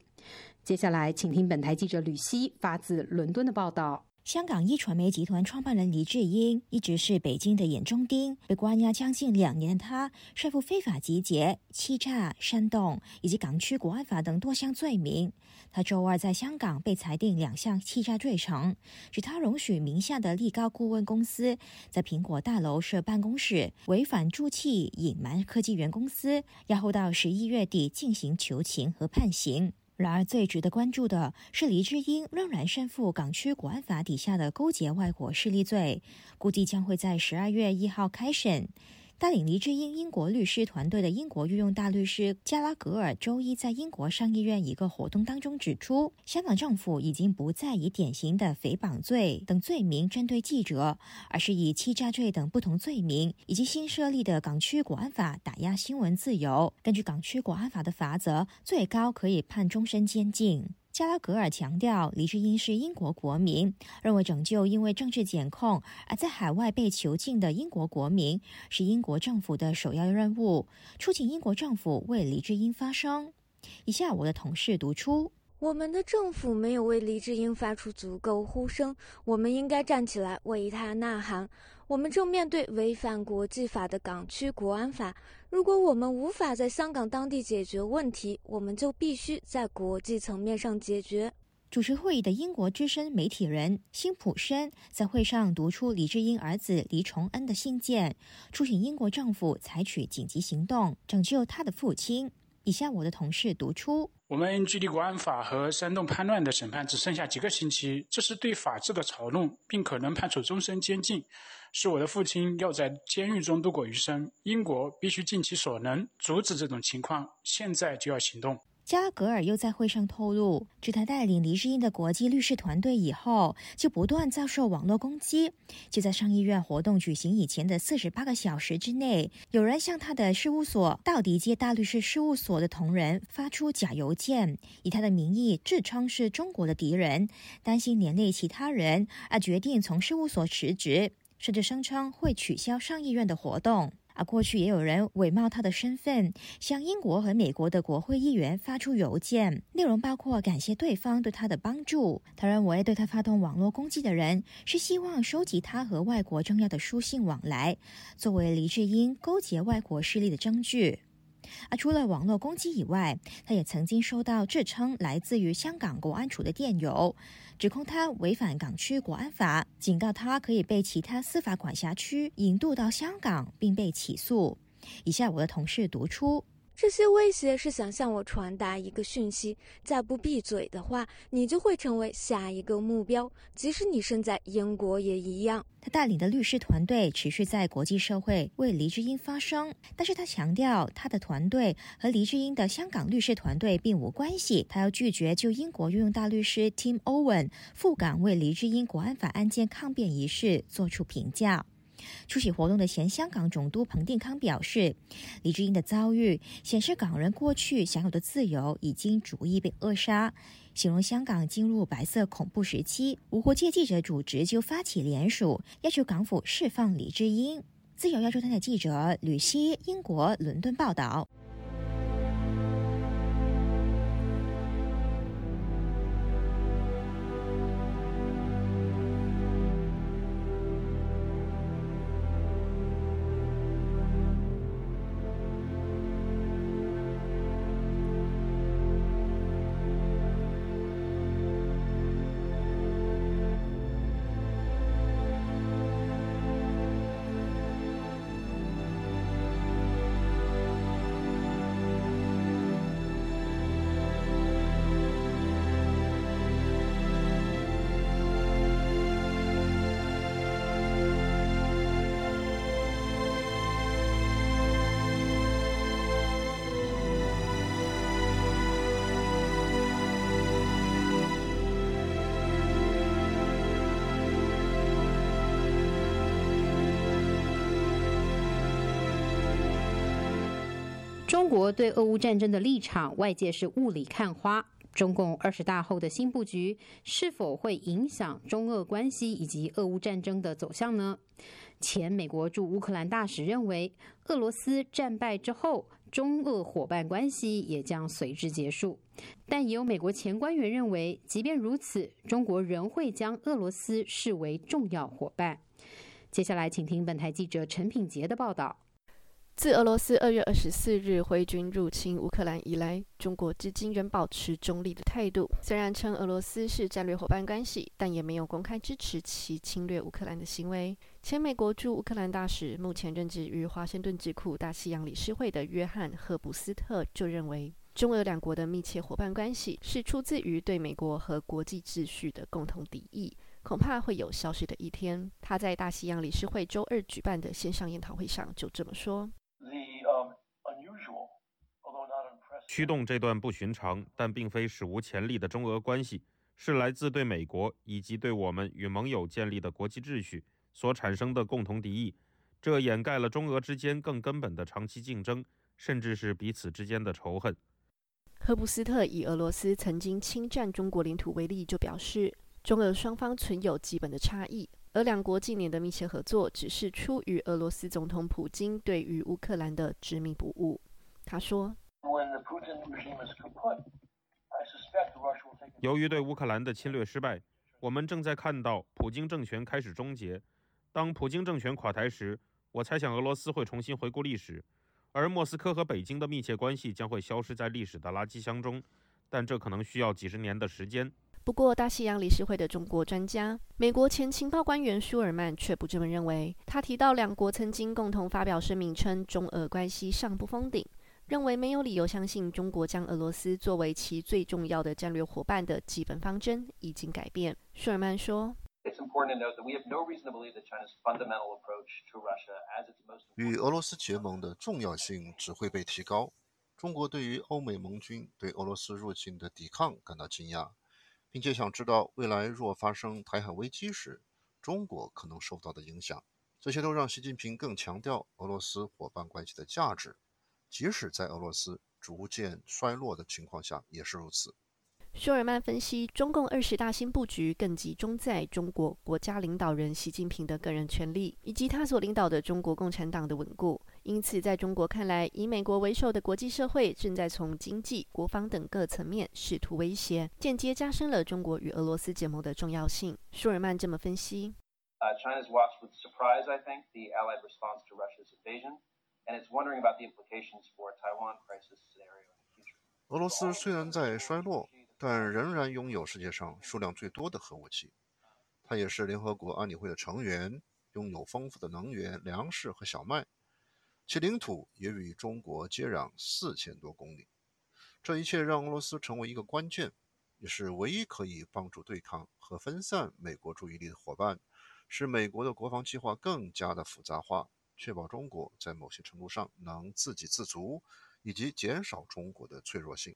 [0.64, 4.06] 接下来，请听本台记者吕希发自伦敦的报道。
[4.24, 15.34] 香港一传媒集团创办人黎智英一直是北京的眼中钉，被关押将近两年的他，率负非法集结、欺诈、煽动以及港区国安法等多项罪名。
[15.74, 18.78] 他周二在香港被裁定两项欺诈罪成，
[19.12, 21.58] 指他容许名下的立高顾问公司
[21.90, 29.74] 在苹果大楼设办公室，违反住契，隐瞒科技园公司，押后到十一月底进行求情和判刑。
[29.96, 36.02] 然而，最值得关注的是，黎智英仍然身负港区国安法底下的勾结外国势力罪，
[36.40, 38.68] 估计将会在十二月一号开审。
[39.24, 50.98] 带领黎智英英国律师团队的英国御用大律师加拉格尔周一在英国上议院一个活动当中指出，香港政府已经不再以典型的诽谤罪等罪名针对记者，
[51.30, 56.74] 而是以欺诈罪等不同罪名以及新设立的港区国安法打压新闻自由。
[56.84, 60.66] 根据港区国安法的法则，最高可以判终身监禁。
[60.94, 63.74] 加拉格尔强调，黎智英是英国国民，
[64.04, 68.40] 认为拯救因为政治检控而在海外被囚禁的英国国民
[68.70, 70.68] 是英国政府的首要任务，
[71.00, 73.34] 促请英国政府为黎智英发声。
[73.86, 81.50] 以下我的同事读出：我们的政府没有为黎智英发出足够呼声，我们应该站起来为他呐喊。
[81.88, 85.16] 我们正面对违反国际法的港区国安法。
[85.50, 91.32] 如果我们无法在香港当地解决问题，我们就必须在国际层面上解决。
[91.70, 98.16] 主持会议的英国资深媒体人辛普森在会上读出李智英儿子黎崇恩的信件，
[98.52, 102.32] 促请英国政府采取紧急行动，拯救他的父亲。
[102.66, 111.26] 以下我的同事读出：我们距离国安法和煽动叛乱的审判只剩下几个星期，这是对法治的嘲弄，并可能判处终身监禁。
[111.74, 118.58] 是我的父亲要在监狱中度过余生，英国必须尽其所能阻止这种情况，现在就要行动。
[118.86, 125.52] 加格尔又在会上透露，自他带领黎智英的国际律师团队以后，就不断遭受网络攻击。
[125.90, 137.30] 就在上议院活动举行以前的四十八个小时之内，有人向他的事务所——道迪街大律师事务所的同仁发出假邮件，以他的名义自称是中国的敌人，
[137.64, 141.14] 担心连累其他人，而决定从事务所辞职。
[141.40, 143.92] 甚至声称会取消上议院的活动。
[144.14, 152.22] 而过去也有人伪冒他的身份，向英国和美国的国会议员发出邮件，内容包括感谢对方对他的帮助。
[152.36, 157.78] 他认为对他发动网络攻击的人是希望收集他和外国重要的书信往来，
[158.18, 161.00] 作为黎智英勾结外国势力的证据。
[161.70, 167.16] 而除了网络攻击以外，他也曾经收到自称来自于香港国安处的电邮。
[167.60, 174.58] 指控他违反港区国安法，警告他可以被其他司法管辖区引渡到香港，并被起诉。
[175.04, 176.44] 以下我的同事读出。
[176.76, 185.66] 这些威胁是想向我传达一个讯息：再不闭嘴的话，你就会成为下一个目标，即使你身在英国也一样。
[185.80, 194.66] 他带领的律师团队持续在国际社会为黎智英发声，但是他强调，他的团队和黎智英的香港律师团队并无关系。
[194.68, 201.66] 他要拒绝就英国御用大律师 Tim Owen 赴港为黎智英国安法案件抗辩一事作出评价。
[202.28, 204.96] 出席活动的前香港总督彭定康表示，
[205.42, 210.34] 李志英的遭遇显示港人过去享有的自由已经逐一被扼杀，
[210.74, 213.18] 形容香港进入白色恐怖时期。
[213.30, 217.64] 无国界记者组织就发起联署，要求港府释放李志英。
[217.96, 221.28] 自由亚洲台的记者吕希，英国伦敦报道。
[281.54, 284.66] 国对俄乌战争的立场，外界是雾里看花。
[284.92, 291.20] 中共二十大后的新布局，是否会影响中俄关系以及俄乌战争的走向呢？
[291.80, 293.94] 前美国驻乌克兰大使认为，
[294.30, 298.98] 俄罗斯战败之后，中俄伙伴关系也将随之结束。
[299.46, 305.60] 但也有美国前官员认为，即便如此，中国仍会将俄罗斯视为重要伙伴。
[306.32, 308.80] 接下来，请听本台记者陈品杰的报道。
[309.56, 315.50] 自俄罗斯二月二十四日挥军入侵乌克兰以来，中国至今仍保持中立的态度。
[315.62, 320.98] 虽然称俄罗斯是战略伙伴关系，但也没有公开支持其侵略乌克兰的行为。
[321.22, 333.32] 前美国驻乌克兰大使、目前任职于华盛顿智库大西洋理事会的约翰·赫布斯特就认为，中俄两国的密切伙伴关系是出自于对美国和国际秩序的共同敌意，
[333.62, 335.32] 恐怕会有消失的一天。
[335.40, 339.30] 他在大西洋理事会周二举办的线上研讨会上就这么说。
[342.68, 346.22] 驱动这段不寻常但并非史无前例的中俄关系，
[346.56, 352.16] 是来自对美国以及对我们与盟友建立的国际秩序所产生的共同敌意。
[352.62, 355.44] 这掩盖了中俄之间更根本的长期竞争，
[355.76, 357.56] 甚至是彼此之间的仇恨。
[358.40, 362.34] 赫布斯特以俄罗斯曾经侵占中国领土为例，就表示，
[362.64, 364.70] 中俄双方存有基本的差异。
[364.94, 370.80] 而两国近年的密切合作，只是出于俄罗斯总统普京对于乌克兰的执迷不悟。
[371.26, 371.76] 他说
[375.82, 377.42] ：“由于对乌克兰的侵略失败，
[377.80, 380.42] 我们正在看到普京政权开始终结。
[380.92, 382.38] 当普京政权垮台时，
[382.72, 384.64] 我猜想俄罗斯会重新回顾历史，
[385.14, 388.84] 而莫斯科和北京的密切关系将会消失在历史的垃圾箱中。
[389.30, 391.12] 但这可能需要几十年的时间。”
[391.44, 396.56] 不过，大西洋理事会的中国专家、美国前情报官员舒尔曼却不这么认为。
[396.66, 400.86] 他提到，两国曾经共同发表声明称，中俄关系尚不封顶，
[401.26, 407.56] 认为没有理由相信中国将俄罗斯作为其最重要的战略伙伴的基本方针已经改变。
[407.74, 408.56] 舒尔曼说
[413.36, 416.32] ：“与俄罗斯结盟的重要性只会被提高。
[416.76, 420.72] 中国对于欧美盟军对俄罗斯入侵的抵抗感到惊讶。”
[421.32, 424.22] 并且想知道未来若发生台海危机时，
[424.62, 426.24] 中国可能受到的影响。
[426.62, 430.16] 这些都让习近平更强调俄罗斯伙伴关系的价值，
[430.74, 434.56] 即使在俄罗斯逐渐衰落的情况下也是如此。
[435.14, 443.80] 舒尔曼分析，中共二十大新布局更集中在中国国家领导人习近平的个人权利，以及他所领导的中国共产党的稳固。
[444.02, 453.16] 因此，在中国看来，以美国为首的国际社会正在从经济、国防等各层面试图威胁，间接加深了中国与俄罗斯结盟的重要性。
[453.32, 454.56] 舒尔曼这么分析。
[455.22, 458.80] China's watched with surprise, I think, the Allied response to Russia's invasion,
[459.26, 462.78] and it's wondering about the implications for a Taiwan crisis scenario in the future.
[463.10, 467.92] 俄罗斯虽然在衰落，但仍然拥有世界上数量最多的核武器。
[468.64, 470.62] 它也是联合国安理会的成员，
[470.94, 473.26] 拥有丰富的能源、粮食和小麦。
[474.06, 477.28] 其领土也与中国接壤四千多公里，
[478.02, 479.94] 这一切让俄罗斯成为一个关键，
[480.40, 484.40] 也是唯一可以帮助对抗和分散美国注意力的伙伴，
[484.90, 490.82] 使美国的国防计划更加的复杂化，确保中国在某些程度上能自给自足，
[491.22, 493.16] 以及减少中国的脆弱性。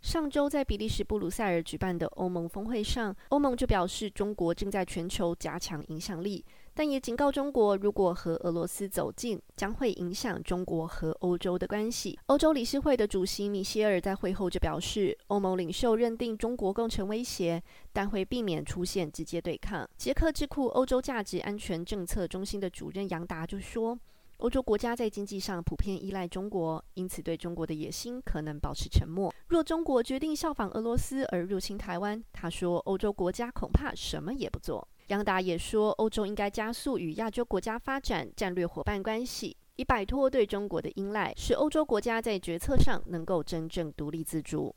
[0.00, 6.44] 上周在比利时布鲁塞尔举办的欧盟峰会上，欧盟就表示中国正在全球加强影响力。
[6.78, 12.16] 但也警告中国，如果和俄罗斯走近，将会影响中国和欧洲的关系。
[12.26, 17.60] 欧洲理事会的主席米歇尔在会后就表示，欧盟领袖认定中国构成威胁，
[17.92, 19.90] 但会避免出现直接对抗。
[19.96, 23.98] 捷克智库欧洲价值安全政策中心的主任杨达就说，
[24.36, 29.34] 欧洲国家在经济上普遍依赖中国，因此对中国的野心可能保持沉默。
[29.48, 34.86] 若中国决定效仿俄罗斯而入侵台湾，他说，欧洲国家恐怕什么也不做。
[35.08, 44.74] 杨达也说，欧洲应该加速与亚洲国家发展战略伙伴关系，以摆脱对中国的依赖，使欧洲国家在决策上能够真正独立自主。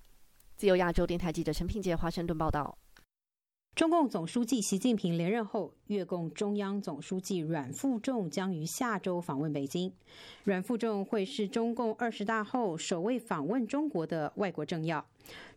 [0.56, 2.78] 自由亚洲电台记者陈品杰华盛顿报道。
[3.74, 9.92] 中共总书记习近平连任后，越共中央总书记阮富仲将于下周访问北京。
[10.44, 15.04] 阮富仲会是中共二十大后首位访问中国的外国政要。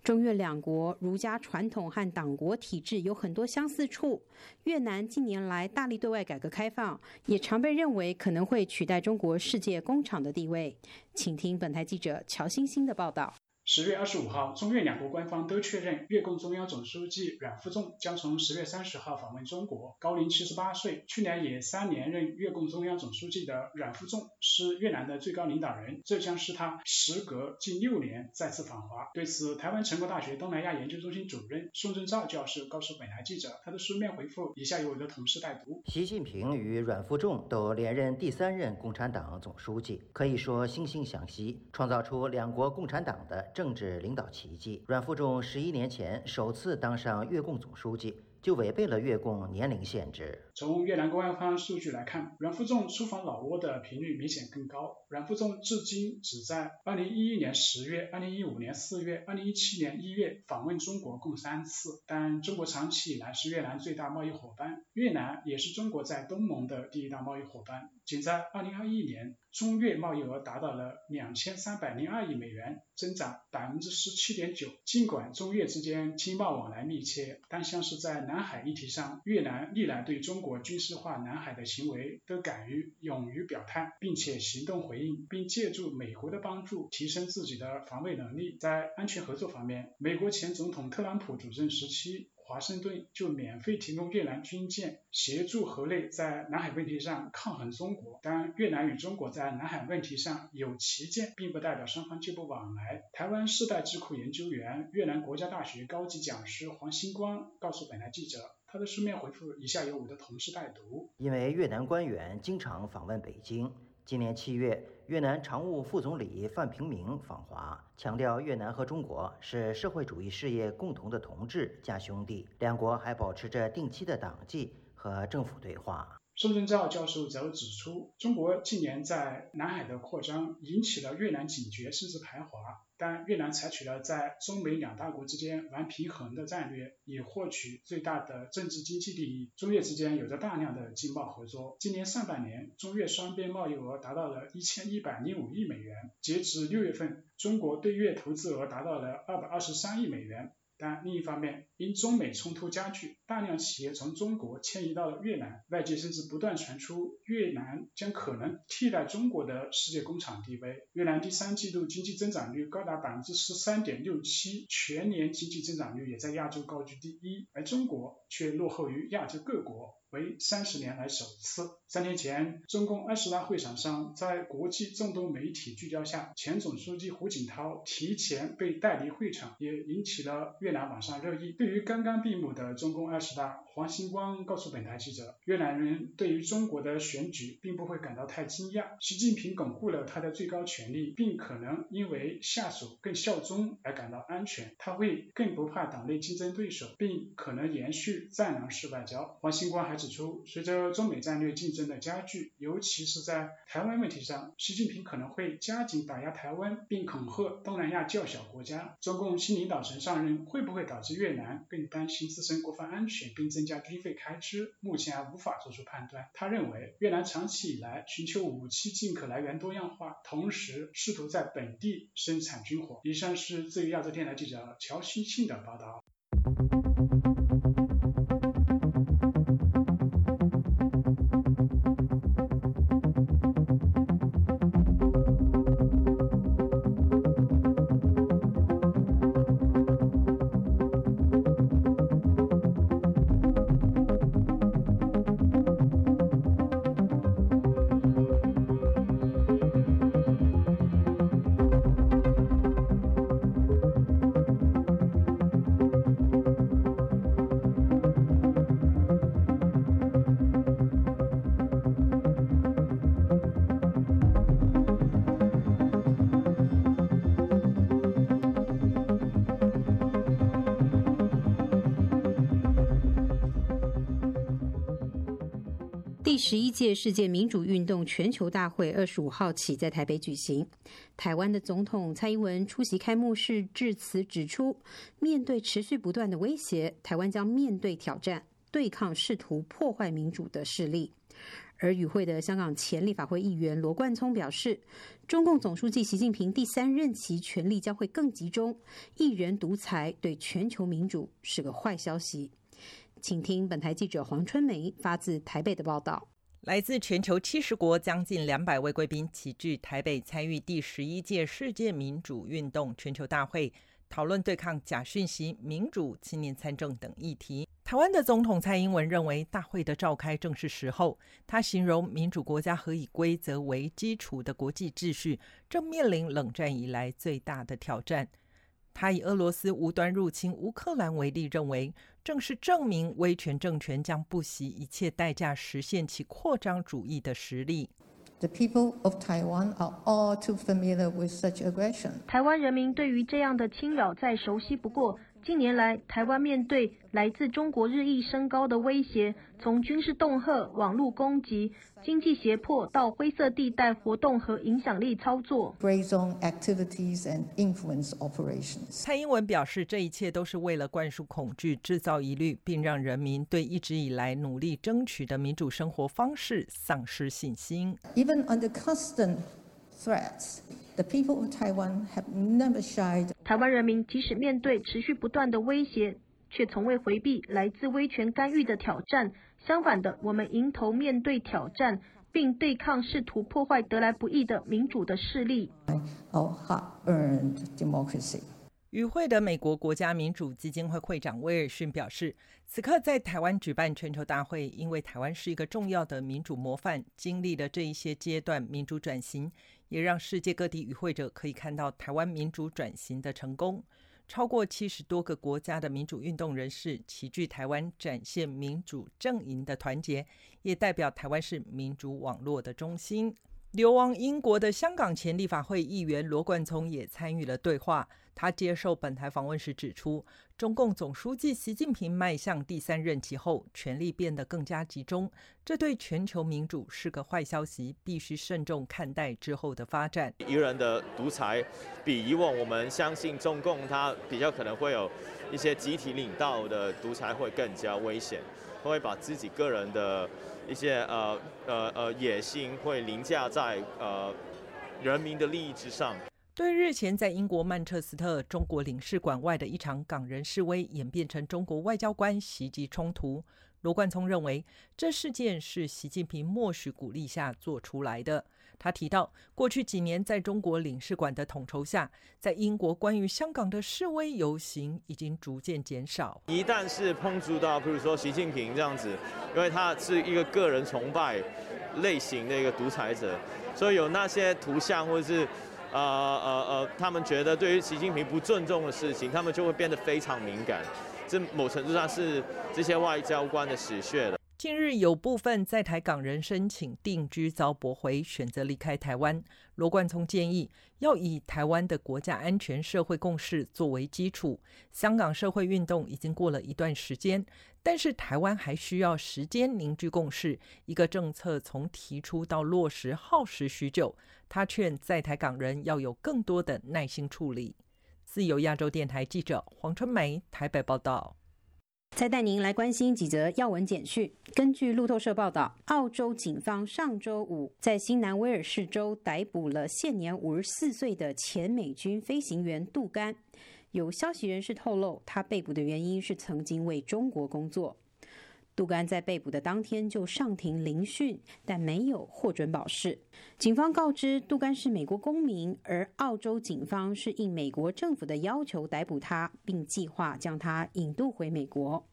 [0.04, 4.22] 中越两国儒家传统和党国体制有很多相似处。
[4.62, 10.74] 越南近年来大力对外改革开放，也常被认为可能会取代中国世界工厂的地位。
[11.14, 13.34] 请听本台记者乔欣欣的报道。
[13.66, 21.02] 十月二十五号，中越两国官方都确认，越共中央总书记阮富仲将从十月三十号访问中国，高龄七十八岁。
[21.08, 29.08] 去年也三连任越共中央总书记的阮富仲是越南的最高领导人，这将是他时隔近六年再次访华。
[29.14, 43.53] 对此，台湾成功大学东南亚研究中心主任宋正照教授告诉本台记者，他的书面回复以下由我的同事代读：习近平与阮富仲都连任第三任共产党总书记，可以说惺惺相惜，创造出两国共产党的。
[43.54, 44.82] 政治领导奇迹。
[44.86, 48.14] 阮富仲十一年前首次当上越共总书记。
[48.44, 50.38] 就违背了越共年龄限制。
[50.54, 54.98] 从越南官方数据来看，阮富仲出访老挝的频率明显更高。
[55.08, 62.02] 阮富仲至今只在2011年10月、2015年4月、2017年1月访问中国共三次。
[62.06, 67.88] 但中国长期以来是越南最大贸易伙伴，越南也是中国在东盟的第一大贸易伙伴。
[68.04, 74.72] 仅在2021年，中越贸易额达到了2302亿美元，增长17.9%。
[74.84, 88.56] 尽管中越之间经贸往来密切，但像是在南海议题上，越南历来对中国军事化南海的行为都敢于勇于表态，并且行动回应，并借助美国的帮助提升自己的防卫能力。
[88.58, 92.28] 在安全合作方面，美国前总统特朗普主政时期。
[92.54, 98.20] 华盛顿就免费提供越南军舰，协助河内在南海问题上抗衡中国。
[98.22, 103.02] 但越南与中国在南海问题上有旗舰，并不代表双方就不往来。
[103.12, 108.38] 台湾世代智库研究员、越南国家大学高级讲师黄星光告诉本台记者，
[108.68, 111.10] 他的书面回复以下由我的同事代读。
[111.16, 113.72] 因为越南官员经常访问北京。
[114.04, 126.16] 今年七月，越南常务副总理范平明访华，强调越南和中国是社会主义事业共同的同志加兄弟，两国还保持着定期的党纪和政府对话。
[126.36, 132.48] 宋振照教授则指出，中国近年在南海的扩张引起了越南警觉甚至排华，
[132.96, 139.52] 但越南采取了在中美两大国之间玩平衡的战略，以获取最大的政治经济利益。
[139.56, 150.52] 中越之间有着大量的经贸合作，今年上半年中越双边贸易额达到了一千一百零五亿美元，截至六月份，中国对越投资额达到了二百二十三亿美元。
[150.84, 160.86] 但另一方面，因中美冲突加剧，大量企业从中国迁移到了越南，外界甚至不断传出越南将可能替代中国的世界工厂地位。
[160.92, 169.94] 越南第三季度经济增长率高达百分之十三点六七，全年经济增长率也在亚洲高居第一，而中国却落后于亚洲各国。
[170.10, 171.70] 为三十年来首次。
[171.88, 181.50] 三天前，中共二十大会场上，在国际众多媒体聚焦下，前总书记胡锦涛提前被带离会场，也引起了越南网上热议。
[181.58, 188.90] 对于刚刚闭幕的中共二十大，黄兴光告诉本台记者，越南人对于中国的选举并不会感到太惊讶。
[189.00, 194.76] 习近平巩固了他的最高权力，并可能因为下属更效忠而感到安全。
[194.78, 199.38] 他会更不怕党内竞争对手，并可能延续战狼式外交。
[199.40, 208.96] 黄兴光还指出，随着中美战略竞争的加剧，尤其是在台湾问题上，习近平可能会加紧打压台湾，并恐吓东南亚较小国家。
[209.00, 216.28] 中共新领导层上任会不会导致越南更担心自身国防安全，并增加军费开支，目前还无法做出判断。
[216.34, 223.00] 他认为，越南长期以来寻求武器进口来源多样化，同时试图在本地生产军火。
[223.04, 226.02] 以上是自由亚洲电台记者乔欣欣的报道。
[276.34, 280.66] 第十一届世界民主运动全球大会二十五号起在台北举行。
[281.16, 284.76] 台湾的总统蔡英文出席开幕式致辞，指出，
[285.20, 291.12] 面对持续不断的威胁，台湾将面对挑战，对抗试图破坏民主的势力。
[291.78, 294.80] 而与会的香港前立法会议员罗冠聪表示，
[295.28, 298.76] 中共总书记习近平第三任期权力将会更集中，
[299.18, 302.50] 一人独裁对全球民主是个坏消息。
[303.24, 306.28] 请听本台记者黄春梅发自台北的报道。
[306.60, 313.72] 来自全球七十国将近两百位贵宾齐聚台北，参与第十一届世界民主运动全球大会，
[314.10, 317.66] 讨论对抗假讯息、民主、青年参政等议题。
[317.82, 321.18] 台湾的总统蔡英文认为，大会的召开正是时候。
[321.46, 328.28] 他形容民主国家和以规则为基础的国际秩序正面临冷战以来最大的挑战。
[328.92, 331.92] 他以俄罗斯无端入侵乌克兰为例，认为
[332.24, 337.90] 正是证明威权政权将不惜一切代价实现其扩张主义的实力。
[338.40, 342.12] The people of Taiwan are all too familiar with such aggression。
[342.26, 345.18] 台湾人民对于这样的侵扰再熟悉不过。
[345.44, 351.70] 近年来，台湾面对来自中国日益升高的威胁，从军事恫吓、网络攻击、
[352.02, 355.76] 经济胁迫到灰色地带活动和影响力操作。
[358.88, 367.94] 蔡英文表示，这一切都是为了灌输恐惧、制造疑虑，并让人民对一直以来努力争取的民主生活方式丧失信心。
[368.14, 368.70] Even under
[370.04, 370.60] threats.
[370.96, 373.30] The people of Taiwan have never shied.
[373.44, 376.18] 台湾人民即使面对持续不断的威胁，
[376.50, 379.32] 却从未回避来自威权干预的挑战。
[379.66, 382.00] 相反的，我们迎头面对挑战，
[382.30, 385.70] 并对抗试图破坏得来不易的民主的势力。
[386.32, 388.42] Our hard-earned democracy.
[388.90, 399.50] 与会的美国国家民主基金会会长威尔逊表示，此刻在台湾举办全球大会，因为台湾是一个重要的民主模范，经历了这一些阶段民主转型。
[399.88, 403.82] 也让世界各地与会者可以看到台湾民主转型的成功。
[404.26, 410.26] 超过七十多个国家的民主运动人士齐聚台湾，展现民主阵营的团结，
[410.62, 413.36] 也代表台湾是民主网络的中心。
[413.72, 418.08] 流亡英国的香港前立法会议员罗冠聪也参与了对话。
[418.34, 420.24] 他接受本台访问时指出，
[420.58, 425.30] 中共总书记习近平迈向第三任期后，权力变得更加集中，
[425.64, 430.32] 这对全球民主是个坏消息，必须慎重看待之后的发展。
[430.38, 431.64] 一个人的独裁，
[432.04, 435.10] 比以往我们相信中共他比较可能会有
[435.52, 438.40] 一些集体领导的独裁会更加危险，
[438.82, 440.28] 他会把自己个人的
[440.68, 444.32] 一些呃呃呃野心会凌驾在呃
[445.02, 446.16] 人民的利益之上。
[446.56, 453.42] 对日前在英国曼彻斯特中国领事馆外的一场港人示威演变成中国外交官袭击冲突，
[453.80, 454.64] 罗冠聪认为
[454.96, 458.44] 这事件是习近平默许鼓励下做出来的。
[458.78, 466.40] 他提到，过去几年在中国领事馆的统筹下，在英国关于香港的示威游行已经逐渐减少。
[466.46, 469.10] 一旦是碰触到，比如说习近平这样子，
[469.56, 471.42] 因为他是一个个人崇拜
[471.96, 473.36] 类型的一个独裁者，
[473.74, 475.48] 所以有那些图像或者是
[475.94, 480.80] 呃呃呃，他们觉得对于习近平不尊重的事情，他们就会变得非常敏感。
[481.28, 482.42] 这某程度上是
[482.74, 484.36] 这些外交官的死穴了。
[484.64, 489.44] 近日有部分在台港人申请定居遭驳回，选择离开台湾。
[489.74, 494.58] 罗冠聪建议要以台湾的国家安全社会共识作为基础。
[494.90, 497.44] 香港社会运动已经过了一段时间，
[497.82, 500.58] 但是台湾还需要时间凝聚共识。
[500.86, 504.16] 一个政策从提出到落实耗时许久。
[504.48, 507.76] 他劝在台港人要有更多的耐心处理。
[508.24, 511.36] 自由亚洲电台记者黄春梅台北报道。
[512.16, 514.30] 再带您来关心几则要闻简讯。
[514.54, 523.34] 根据路透社报道，澳洲警方上周五在新南威尔士州逮捕了现年五十四岁的前美军飞行员杜甘。
[523.90, 527.96] 有消息人士透露，他被捕的原因是曾经为中国工作。
[528.76, 533.18] 杜甘在被捕的当天就上庭聆讯，但没有获准保释。
[533.56, 542.04] 警方告知杜甘是美国公民，而澳洲警方是应美国政府的要求逮捕他，并计划将他引渡回美国。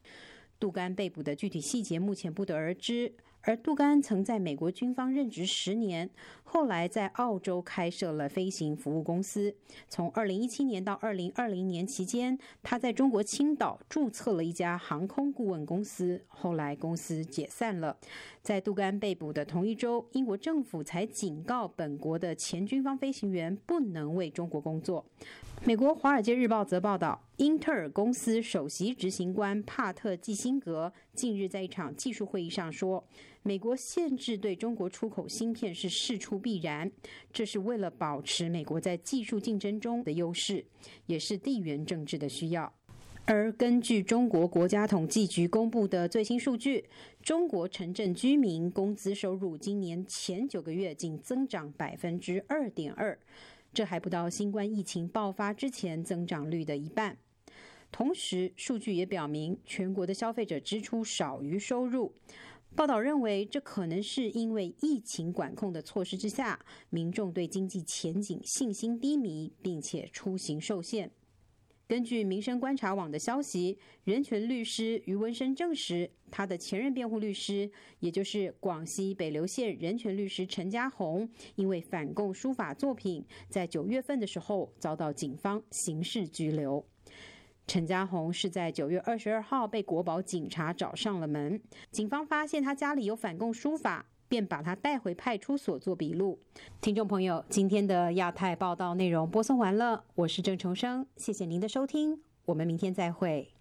[0.60, 3.14] 杜甘被捕的具体细节目前不得而知。
[3.44, 6.08] 而杜甘曾在美国军方任职十年，
[6.52, 9.54] 后来在澳洲开设了飞行服务公司。
[9.88, 17.96] 从二零一七年到二零二零年期间，他在中国青岛注册了一家航空顾问公司，后来公司解散了。
[18.42, 25.06] 在杜甘被捕的同一周，英国政府才警告本国的前军方飞行员不能为中国工作。
[25.64, 33.02] 美国《华尔街日报》则报道，英特尔公司首席执行官帕特·基辛格近日在一场技术会议上说，
[33.44, 36.90] 美国限制对中国出口芯片是事出必然，
[37.32, 40.66] 这是为了保持美国在技术竞争中的优势，
[41.06, 42.74] 也是地缘政治的需要。
[43.24, 46.84] 而根据中国国家统计局公布的最新数据，
[47.22, 53.16] 中国城镇居民工资收入今年前九个月仅增长百分之二点二。
[53.72, 57.16] 这还不到新冠疫情爆发之前增长率的一半。
[57.92, 62.12] 同时，数据也表明，全国的消费者支出少于收入。
[62.74, 66.58] 报道认为，这可能是因为疫情管控的措施之下，
[66.88, 71.10] 民众对经济前景信心低迷，并且出行受限。
[71.86, 77.70] 根据民生观察网的消息，人权律师余文生证实，他的前任辩护律师，
[78.00, 86.82] 也就是广西北流县人权律师陈家红，因为反共书法作品，在九月份的时候遭到警方刑事拘留。
[87.66, 91.60] 陈家红是在九月二十二号被国保警察找上了门，
[91.90, 94.06] 警方发现他家里有反共书法。
[94.28, 96.40] 便把他带回派出所做笔录。
[96.80, 103.52] 听众朋友，今天的亚太报道内容播送完了，我是郑重生，谢谢您的收听，我们明天再会。